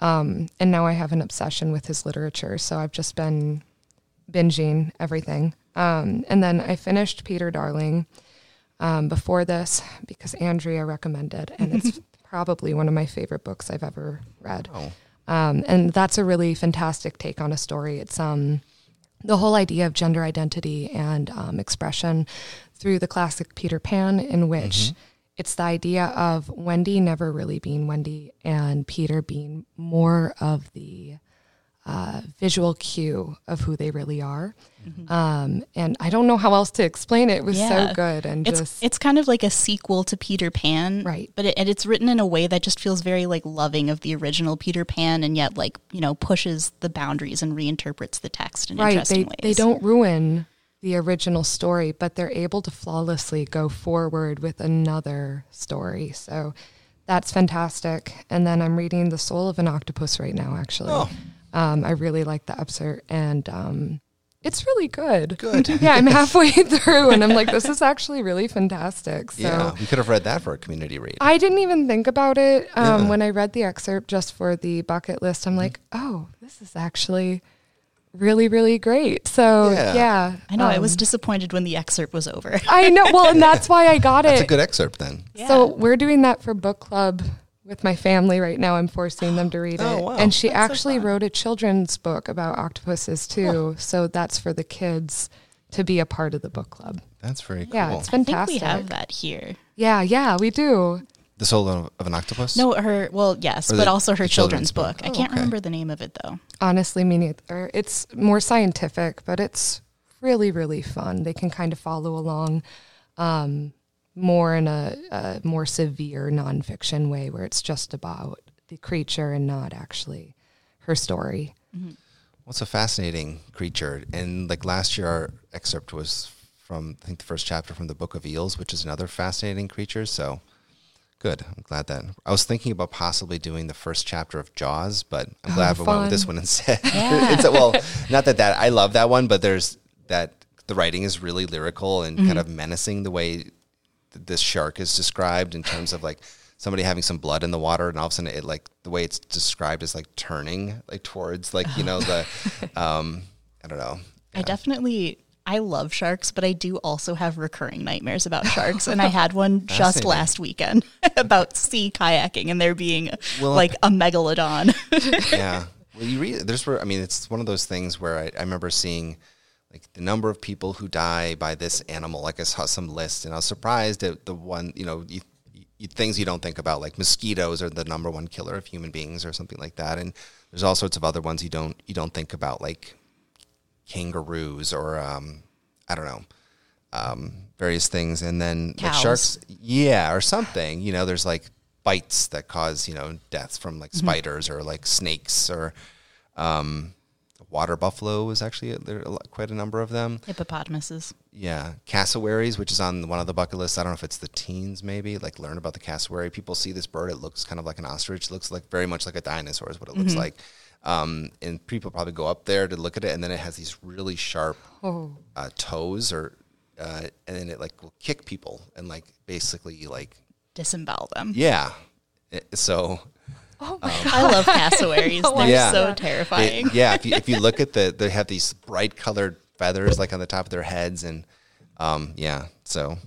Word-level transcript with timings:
Um, 0.00 0.48
and 0.60 0.70
now 0.70 0.84
I 0.84 0.92
have 0.92 1.12
an 1.12 1.22
obsession 1.22 1.72
with 1.72 1.86
his 1.86 2.04
literature, 2.04 2.58
so 2.58 2.78
I've 2.78 2.92
just 2.92 3.14
been 3.14 3.62
binging 4.30 4.90
everything. 4.98 5.54
Um, 5.76 6.24
and 6.28 6.42
then 6.42 6.60
I 6.60 6.76
finished 6.76 7.24
Peter 7.24 7.50
Darling 7.50 8.06
um, 8.82 9.08
before 9.08 9.44
this 9.44 9.80
because 10.06 10.34
Andrea 10.34 10.84
recommended, 10.84 11.54
and 11.58 11.72
it's 11.72 12.00
probably 12.24 12.74
one 12.74 12.88
of 12.88 12.94
my 12.94 13.06
favorite 13.06 13.44
books 13.44 13.70
I've 13.70 13.84
ever 13.84 14.20
read. 14.40 14.68
Oh. 14.74 14.92
Um, 15.28 15.64
and 15.68 15.92
that's 15.92 16.18
a 16.18 16.24
really 16.24 16.54
fantastic 16.54 17.16
take 17.16 17.40
on 17.40 17.52
a 17.52 17.56
story. 17.56 18.00
It's 18.00 18.18
um, 18.18 18.60
the 19.22 19.36
whole 19.36 19.54
idea 19.54 19.86
of 19.86 19.92
gender 19.92 20.24
identity 20.24 20.90
and 20.90 21.30
um, 21.30 21.60
expression 21.60 22.26
through 22.74 22.98
the 22.98 23.06
classic 23.06 23.54
Peter 23.54 23.78
Pan, 23.78 24.18
in 24.18 24.48
which 24.48 24.76
mm-hmm. 24.76 24.98
it's 25.36 25.54
the 25.54 25.62
idea 25.62 26.06
of 26.06 26.48
Wendy 26.48 26.98
never 26.98 27.30
really 27.30 27.60
being 27.60 27.86
Wendy 27.86 28.32
and 28.44 28.84
Peter 28.84 29.22
being 29.22 29.64
more 29.76 30.34
of 30.40 30.72
the 30.72 31.18
uh, 31.84 32.20
visual 32.38 32.74
cue 32.74 33.36
of 33.48 33.60
who 33.62 33.76
they 33.76 33.90
really 33.90 34.22
are. 34.22 34.54
Mm-hmm. 34.86 35.12
Um, 35.12 35.64
and 35.74 35.96
I 35.98 36.10
don't 36.10 36.26
know 36.26 36.36
how 36.36 36.54
else 36.54 36.70
to 36.72 36.84
explain 36.84 37.28
it. 37.28 37.38
It 37.38 37.44
was 37.44 37.58
yeah. 37.58 37.88
so 37.88 37.94
good, 37.94 38.24
and 38.24 38.46
it's 38.46 38.60
just, 38.60 38.82
it's 38.82 38.98
kind 38.98 39.18
of 39.18 39.26
like 39.26 39.42
a 39.42 39.50
sequel 39.50 40.04
to 40.04 40.16
Peter 40.16 40.50
Pan, 40.50 41.02
right? 41.02 41.30
But 41.34 41.46
it, 41.46 41.54
and 41.56 41.68
it's 41.68 41.84
written 41.84 42.08
in 42.08 42.20
a 42.20 42.26
way 42.26 42.46
that 42.46 42.62
just 42.62 42.78
feels 42.78 43.02
very 43.02 43.26
like 43.26 43.44
loving 43.44 43.90
of 43.90 44.00
the 44.00 44.14
original 44.14 44.56
Peter 44.56 44.84
Pan, 44.84 45.24
and 45.24 45.36
yet 45.36 45.56
like 45.56 45.78
you 45.90 46.00
know 46.00 46.14
pushes 46.14 46.72
the 46.80 46.88
boundaries 46.88 47.42
and 47.42 47.52
reinterprets 47.52 48.20
the 48.20 48.28
text 48.28 48.70
in 48.70 48.76
right. 48.76 48.90
interesting 48.90 49.24
they, 49.24 49.24
ways. 49.24 49.36
They 49.42 49.54
don't 49.54 49.82
ruin 49.82 50.46
the 50.82 50.96
original 50.96 51.44
story, 51.44 51.92
but 51.92 52.14
they're 52.14 52.32
able 52.32 52.62
to 52.62 52.70
flawlessly 52.70 53.44
go 53.44 53.68
forward 53.68 54.40
with 54.40 54.60
another 54.60 55.44
story. 55.50 56.10
So 56.10 56.54
that's 57.06 57.32
fantastic. 57.32 58.26
And 58.30 58.46
then 58.46 58.60
I'm 58.60 58.76
reading 58.76 59.08
The 59.08 59.18
Soul 59.18 59.48
of 59.48 59.58
an 59.58 59.68
Octopus 59.68 60.18
right 60.18 60.34
now, 60.34 60.56
actually. 60.56 60.92
Oh. 60.92 61.08
Um, 61.52 61.84
I 61.84 61.90
really 61.90 62.24
like 62.24 62.46
the 62.46 62.58
excerpt, 62.58 63.10
and 63.10 63.48
um, 63.48 64.00
it's 64.42 64.66
really 64.66 64.88
good. 64.88 65.38
Good. 65.38 65.68
yeah, 65.80 65.94
I'm 65.94 66.06
halfway 66.06 66.50
through, 66.50 67.10
and 67.10 67.22
I'm 67.22 67.30
like, 67.30 67.50
this 67.50 67.68
is 67.68 67.82
actually 67.82 68.22
really 68.22 68.48
fantastic. 68.48 69.32
So 69.32 69.42
yeah, 69.42 69.72
we 69.78 69.86
could 69.86 69.98
have 69.98 70.08
read 70.08 70.24
that 70.24 70.42
for 70.42 70.52
a 70.54 70.58
community 70.58 70.98
read. 70.98 71.18
I 71.20 71.38
didn't 71.38 71.58
even 71.58 71.86
think 71.86 72.06
about 72.06 72.38
it 72.38 72.68
um, 72.74 73.02
yeah. 73.02 73.08
when 73.08 73.22
I 73.22 73.30
read 73.30 73.52
the 73.52 73.62
excerpt 73.64 74.08
just 74.08 74.32
for 74.34 74.56
the 74.56 74.82
bucket 74.82 75.22
list. 75.22 75.46
I'm 75.46 75.52
mm-hmm. 75.52 75.58
like, 75.58 75.80
oh, 75.92 76.28
this 76.40 76.60
is 76.62 76.74
actually 76.74 77.42
really 78.14 78.46
really 78.46 78.78
great 78.78 79.26
so 79.26 79.70
yeah, 79.70 79.94
yeah 79.94 80.36
i 80.50 80.56
know 80.56 80.66
um, 80.66 80.70
i 80.70 80.78
was 80.78 80.92
um, 80.92 80.96
disappointed 80.96 81.52
when 81.54 81.64
the 81.64 81.76
excerpt 81.76 82.12
was 82.12 82.28
over 82.28 82.60
i 82.68 82.90
know 82.90 83.04
well 83.10 83.30
and 83.30 83.40
that's 83.40 83.70
why 83.70 83.86
i 83.86 83.96
got 83.98 84.22
that's 84.22 84.32
it 84.32 84.36
that's 84.36 84.42
a 84.42 84.46
good 84.46 84.60
excerpt 84.60 84.98
then 84.98 85.24
yeah. 85.34 85.48
so 85.48 85.66
we're 85.66 85.96
doing 85.96 86.20
that 86.20 86.42
for 86.42 86.52
book 86.52 86.78
club 86.78 87.22
with 87.64 87.84
my 87.84 87.94
family 87.94 88.40
right 88.40 88.58
now. 88.58 88.76
I'm 88.76 88.88
forcing 88.88 89.36
them 89.36 89.50
to 89.50 89.60
read 89.60 89.80
oh, 89.80 89.98
it. 89.98 90.04
Wow. 90.04 90.16
And 90.16 90.32
she 90.32 90.48
that's 90.48 90.72
actually 90.72 90.98
so 90.98 91.02
wrote 91.02 91.22
a 91.22 91.30
children's 91.30 91.96
book 91.96 92.28
about 92.28 92.58
octopuses 92.58 93.26
too. 93.26 93.74
So 93.78 94.06
that's 94.06 94.38
for 94.38 94.52
the 94.52 94.64
kids 94.64 95.30
to 95.72 95.84
be 95.84 95.98
a 95.98 96.06
part 96.06 96.34
of 96.34 96.42
the 96.42 96.50
book 96.50 96.70
club. 96.70 97.00
That's 97.20 97.40
very 97.40 97.66
cool. 97.66 97.74
Yeah, 97.74 97.98
it's 97.98 98.08
fantastic. 98.08 98.60
we 98.60 98.66
have 98.66 98.88
that 98.88 99.10
here. 99.10 99.54
Yeah, 99.76 100.02
yeah, 100.02 100.36
we 100.38 100.50
do. 100.50 101.02
The 101.38 101.46
soul 101.46 101.68
of, 101.68 101.90
of 101.98 102.06
an 102.06 102.14
octopus? 102.14 102.56
No, 102.56 102.72
her 102.72 103.08
well, 103.10 103.36
yes, 103.40 103.72
or 103.72 103.76
but 103.76 103.84
the, 103.84 103.90
also 103.90 104.12
her 104.12 104.28
children's, 104.28 104.70
children's, 104.70 104.72
book. 104.72 104.98
book. 104.98 105.06
Oh, 105.06 105.08
I 105.08 105.10
can't 105.10 105.30
okay. 105.30 105.40
remember 105.40 105.60
the 105.60 105.70
name 105.70 105.90
of 105.90 106.02
it 106.02 106.16
though. 106.22 106.38
Honestly, 106.60 107.04
me 107.04 107.18
neither. 107.18 107.70
It's 107.72 108.06
more 108.14 108.38
scientific, 108.38 109.24
but 109.24 109.40
it's 109.40 109.80
really, 110.20 110.50
really 110.50 110.82
fun. 110.82 111.22
They 111.22 111.32
can 111.32 111.50
kind 111.50 111.72
of 111.72 111.78
follow 111.78 112.16
along. 112.16 112.62
Um, 113.16 113.72
more 114.14 114.54
in 114.54 114.68
a, 114.68 114.96
a 115.10 115.40
more 115.42 115.66
severe 115.66 116.30
nonfiction 116.30 117.08
way 117.10 117.30
where 117.30 117.44
it's 117.44 117.62
just 117.62 117.94
about 117.94 118.40
the 118.68 118.76
creature 118.76 119.32
and 119.32 119.46
not 119.46 119.72
actually 119.72 120.34
her 120.80 120.94
story. 120.94 121.54
Mm-hmm. 121.76 121.88
Well, 121.88 122.50
it's 122.50 122.60
a 122.60 122.66
fascinating 122.66 123.40
creature. 123.52 124.02
And 124.12 124.50
like 124.50 124.64
last 124.64 124.98
year, 124.98 125.06
our 125.06 125.30
excerpt 125.52 125.92
was 125.92 126.30
from, 126.58 126.96
I 127.02 127.06
think, 127.06 127.18
the 127.20 127.24
first 127.24 127.46
chapter 127.46 127.72
from 127.74 127.86
the 127.86 127.94
Book 127.94 128.14
of 128.14 128.26
Eels, 128.26 128.58
which 128.58 128.72
is 128.72 128.84
another 128.84 129.06
fascinating 129.06 129.68
creature. 129.68 130.06
So 130.06 130.40
good. 131.22 131.42
I'm 131.42 131.62
glad 131.62 131.86
that 131.86 132.02
I 132.26 132.32
was 132.32 132.44
thinking 132.44 132.72
about 132.72 132.90
possibly 132.90 133.38
doing 133.38 133.68
the 133.68 133.74
first 133.74 134.06
chapter 134.06 134.40
of 134.40 134.52
Jaws, 134.54 135.04
but 135.04 135.28
I'm 135.44 135.52
oh, 135.52 135.54
glad 135.54 135.78
we 135.78 135.84
went 135.84 136.00
with 136.00 136.10
this 136.10 136.26
one 136.26 136.38
instead. 136.38 136.80
Yeah. 136.84 137.32
it's, 137.32 137.44
well, 137.44 137.74
not 138.10 138.24
that 138.24 138.38
that 138.38 138.58
I 138.58 138.70
love 138.70 138.94
that 138.94 139.08
one, 139.08 139.28
but 139.28 139.40
there's 139.40 139.78
that 140.08 140.32
the 140.66 140.74
writing 140.74 141.04
is 141.04 141.22
really 141.22 141.46
lyrical 141.46 142.02
and 142.02 142.18
mm-hmm. 142.18 142.26
kind 142.26 142.38
of 142.38 142.48
menacing 142.48 143.04
the 143.04 143.10
way 143.10 143.44
this 144.12 144.40
shark 144.40 144.80
is 144.80 144.94
described 144.96 145.54
in 145.54 145.62
terms 145.62 145.92
of 145.92 146.02
like 146.02 146.20
somebody 146.56 146.82
having 146.82 147.02
some 147.02 147.18
blood 147.18 147.42
in 147.42 147.50
the 147.50 147.58
water 147.58 147.88
and 147.88 147.98
all 147.98 148.06
of 148.06 148.12
a 148.12 148.14
sudden 148.14 148.32
it 148.32 148.44
like 148.44 148.68
the 148.84 148.90
way 148.90 149.04
it's 149.04 149.18
described 149.18 149.82
is 149.82 149.94
like 149.94 150.14
turning 150.16 150.80
like 150.90 151.02
towards 151.02 151.52
like 151.52 151.66
you 151.76 151.82
know 151.82 152.00
the 152.00 152.26
um 152.76 153.22
i 153.64 153.68
don't 153.68 153.78
know 153.78 153.98
yeah. 154.32 154.40
i 154.40 154.42
definitely 154.42 155.18
I 155.44 155.58
love 155.58 155.92
sharks, 155.92 156.30
but 156.30 156.44
I 156.44 156.52
do 156.52 156.76
also 156.78 157.14
have 157.14 157.36
recurring 157.38 157.82
nightmares 157.82 158.26
about 158.26 158.46
sharks. 158.54 158.86
And 158.86 159.02
I 159.02 159.06
had 159.06 159.32
one 159.32 159.66
just 159.66 160.04
last 160.04 160.38
weekend 160.38 160.84
about 161.16 161.56
sea 161.56 161.90
kayaking 161.92 162.50
and 162.50 162.60
there 162.60 162.74
being 162.74 163.10
well, 163.40 163.52
like 163.52 163.74
a 163.82 163.88
megalodon. 163.88 164.72
yeah. 165.32 165.64
Well, 165.94 166.04
you 166.04 166.20
read, 166.20 166.46
there's, 166.46 166.66
where 166.66 166.80
I 166.80 166.84
mean, 166.84 167.00
it's 167.00 167.28
one 167.28 167.40
of 167.40 167.46
those 167.46 167.66
things 167.66 168.00
where 168.00 168.18
I, 168.18 168.30
I 168.38 168.42
remember 168.42 168.70
seeing 168.70 169.16
like 169.72 169.92
the 169.94 170.02
number 170.02 170.28
of 170.28 170.40
people 170.40 170.74
who 170.74 170.86
die 170.86 171.34
by 171.34 171.54
this 171.54 171.80
animal. 171.82 172.22
Like 172.22 172.38
I 172.38 172.44
saw 172.44 172.66
some 172.66 172.88
list, 172.88 173.24
and 173.24 173.32
I 173.32 173.38
was 173.38 173.46
surprised 173.46 174.02
at 174.02 174.26
the 174.26 174.34
one. 174.34 174.72
You 174.76 174.84
know, 174.84 175.04
you, 175.08 175.22
you, 175.78 175.88
things 175.88 176.18
you 176.18 176.24
don't 176.24 176.42
think 176.42 176.58
about, 176.58 176.80
like 176.80 176.98
mosquitoes 176.98 177.62
are 177.62 177.70
the 177.70 177.84
number 177.84 178.10
one 178.10 178.28
killer 178.28 178.54
of 178.54 178.66
human 178.66 178.90
beings, 178.90 179.24
or 179.24 179.32
something 179.32 179.58
like 179.58 179.76
that. 179.76 179.98
And 179.98 180.12
there's 180.50 180.62
all 180.62 180.74
sorts 180.74 180.96
of 180.96 181.04
other 181.04 181.20
ones 181.20 181.42
you 181.42 181.50
don't 181.50 181.80
you 181.86 181.94
don't 181.94 182.12
think 182.12 182.34
about, 182.34 182.60
like 182.60 182.94
kangaroos 183.88 184.72
or 184.72 184.98
um, 184.98 185.42
I 185.88 185.94
don't 185.94 186.06
know. 186.06 186.24
Um, 186.94 187.32
various 187.58 187.88
things, 187.88 188.20
and 188.20 188.42
then 188.42 188.74
like 188.82 188.92
sharks, 188.92 189.38
yeah, 189.48 190.12
or 190.12 190.20
something. 190.20 190.82
You 190.82 190.92
know, 190.92 191.06
there's 191.06 191.24
like 191.24 191.44
bites 191.84 192.28
that 192.28 192.46
cause 192.46 192.86
you 192.86 192.94
know 192.94 193.18
deaths 193.30 193.56
from 193.56 193.78
like 193.80 193.90
mm-hmm. 193.92 194.06
spiders 194.06 194.50
or 194.50 194.62
like 194.62 194.86
snakes 194.86 195.48
or 195.48 195.72
um, 196.36 196.94
water 197.50 197.76
buffalo 197.76 198.30
is 198.30 198.42
actually 198.42 198.74
there 198.76 199.06
are 199.06 199.18
quite 199.30 199.50
a 199.50 199.54
number 199.54 199.80
of 199.80 199.90
them. 199.90 200.20
Hippopotamuses. 200.26 201.14
Yeah, 201.32 201.74
cassowaries, 201.86 202.58
which 202.58 202.72
is 202.72 202.80
on 202.80 203.08
one 203.08 203.18
of 203.20 203.26
the 203.26 203.34
bucket 203.34 203.58
lists. 203.58 203.78
I 203.78 203.82
don't 203.82 203.92
know 203.92 203.94
if 203.94 204.04
it's 204.04 204.18
the 204.18 204.28
teens 204.28 204.82
maybe 204.82 205.18
like 205.18 205.38
learn 205.38 205.58
about 205.58 205.74
the 205.74 205.80
cassowary. 205.80 206.30
People 206.30 206.54
see 206.54 206.72
this 206.72 206.86
bird; 206.86 207.10
it 207.10 207.16
looks 207.16 207.44
kind 207.44 207.58
of 207.58 207.64
like 207.64 207.78
an 207.78 207.84
ostrich. 207.84 208.26
It 208.26 208.30
looks 208.30 208.50
like 208.50 208.70
very 208.70 208.86
much 208.86 209.06
like 209.06 209.16
a 209.16 209.20
dinosaur 209.20 209.70
is 209.70 209.80
what 209.80 209.88
it 209.88 209.96
looks 209.96 210.12
mm-hmm. 210.12 210.20
like. 210.20 210.34
Um, 210.84 211.30
and 211.40 211.64
people 211.66 211.90
probably 211.90 212.12
go 212.12 212.26
up 212.26 212.44
there 212.44 212.66
to 212.66 212.76
look 212.76 212.96
at 212.96 213.04
it, 213.04 213.12
and 213.12 213.22
then 213.22 213.30
it 213.30 213.38
has 213.38 213.56
these 213.56 213.76
really 213.82 214.16
sharp 214.16 214.56
oh. 214.82 215.16
uh, 215.36 215.48
toes, 215.56 216.12
or 216.12 216.36
uh, 216.78 217.02
and 217.26 217.36
then 217.36 217.48
it 217.48 217.60
like 217.60 217.82
will 217.82 217.94
kick 217.98 218.24
people 218.24 218.62
and 218.76 218.88
like 218.88 219.04
basically 219.26 219.86
like 219.86 220.16
disembowel 220.54 221.08
them. 221.14 221.32
Yeah. 221.34 221.72
It, 222.30 222.46
so 222.58 223.00
Oh 223.64 223.78
my 223.80 223.96
um, 223.96 224.04
God. 224.04 224.12
I 224.12 224.22
love 224.22 224.44
cassowaries. 224.46 225.22
They're 225.22 225.48
yeah. 225.48 225.70
so 225.70 225.94
terrifying. 225.94 226.66
It, 226.66 226.74
yeah, 226.74 226.94
if 226.94 227.06
you, 227.06 227.14
if 227.14 227.28
you 227.28 227.38
look 227.38 227.60
at 227.60 227.72
the, 227.72 227.94
they 227.96 228.10
have 228.10 228.26
these 228.26 228.52
bright 228.52 228.96
colored 228.96 229.36
feathers 229.56 229.98
like 229.98 230.12
on 230.12 230.18
the 230.18 230.26
top 230.26 230.46
of 230.46 230.50
their 230.50 230.62
heads, 230.62 231.04
and 231.04 231.24
um, 231.76 232.14
yeah. 232.16 232.46
So, 232.64 232.98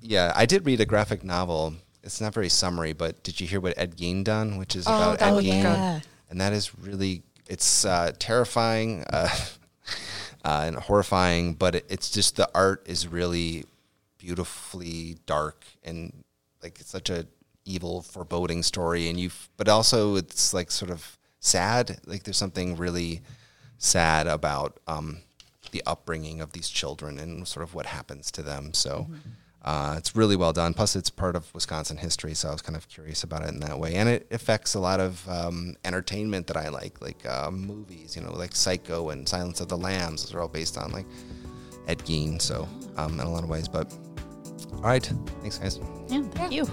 yeah, 0.00 0.32
I 0.36 0.46
did 0.46 0.64
read 0.64 0.80
a 0.80 0.86
graphic 0.86 1.24
novel. 1.24 1.74
It's 2.04 2.20
not 2.20 2.32
very 2.32 2.48
summary, 2.48 2.92
but 2.92 3.22
did 3.24 3.40
you 3.40 3.46
hear 3.46 3.60
what 3.60 3.76
Ed 3.76 3.96
Gein 3.96 4.22
done? 4.22 4.56
Which 4.56 4.76
is 4.76 4.86
oh, 4.86 4.94
about 4.94 5.22
Ed 5.22 5.42
Gein, 5.42 5.62
yeah. 5.62 6.00
and 6.30 6.40
that 6.40 6.52
is 6.52 6.78
really 6.78 7.22
it's 7.48 7.84
uh, 7.84 8.12
terrifying 8.18 9.04
uh, 9.12 9.28
uh, 10.44 10.62
and 10.66 10.76
horrifying, 10.76 11.54
but 11.54 11.74
it, 11.74 11.86
it's 11.88 12.10
just 12.10 12.36
the 12.36 12.48
art 12.54 12.84
is 12.86 13.08
really 13.08 13.64
beautifully 14.18 15.18
dark 15.26 15.64
and 15.82 16.24
like 16.62 16.80
it's 16.80 16.88
such 16.88 17.10
a 17.10 17.26
evil 17.64 18.02
foreboding 18.02 18.62
story, 18.62 19.08
and 19.08 19.18
you 19.18 19.30
but 19.56 19.68
also 19.68 20.16
it's 20.16 20.54
like 20.54 20.70
sort 20.70 20.90
of 20.90 21.18
sad. 21.40 21.98
Like 22.06 22.24
there's 22.24 22.36
something 22.36 22.76
really 22.76 23.22
sad 23.78 24.26
about 24.26 24.78
um, 24.86 25.18
the 25.70 25.82
upbringing 25.86 26.40
of 26.40 26.52
these 26.52 26.68
children 26.68 27.18
and 27.18 27.46
sort 27.46 27.64
of 27.64 27.74
what 27.74 27.86
happens 27.86 28.30
to 28.32 28.42
them. 28.42 28.74
So. 28.74 29.08
Uh, 29.64 29.94
it's 29.96 30.14
really 30.14 30.36
well 30.36 30.52
done. 30.52 30.74
Plus, 30.74 30.94
it's 30.94 31.08
part 31.08 31.34
of 31.34 31.52
Wisconsin 31.54 31.96
history, 31.96 32.34
so 32.34 32.50
I 32.50 32.52
was 32.52 32.60
kind 32.60 32.76
of 32.76 32.86
curious 32.86 33.24
about 33.24 33.44
it 33.44 33.48
in 33.48 33.60
that 33.60 33.78
way. 33.78 33.94
And 33.94 34.10
it 34.10 34.26
affects 34.30 34.74
a 34.74 34.78
lot 34.78 35.00
of 35.00 35.26
um, 35.26 35.74
entertainment 35.86 36.46
that 36.48 36.58
I 36.58 36.68
like, 36.68 37.00
like 37.00 37.24
uh, 37.24 37.50
movies, 37.50 38.14
you 38.14 38.20
know, 38.20 38.32
like 38.32 38.54
Psycho 38.54 39.08
and 39.08 39.26
Silence 39.26 39.62
of 39.62 39.68
the 39.68 39.78
Lambs. 39.78 40.22
Those 40.22 40.34
are 40.34 40.42
all 40.42 40.48
based 40.48 40.76
on 40.76 40.92
like 40.92 41.06
Ed 41.88 42.00
Gein, 42.00 42.42
so 42.42 42.68
um, 42.98 43.18
in 43.18 43.26
a 43.26 43.30
lot 43.30 43.42
of 43.42 43.48
ways. 43.48 43.66
But 43.66 43.90
all 44.74 44.82
right, 44.82 45.10
thanks, 45.40 45.56
guys. 45.56 45.80
Yeah, 46.08 46.22
thank 46.34 46.52
you. 46.52 46.64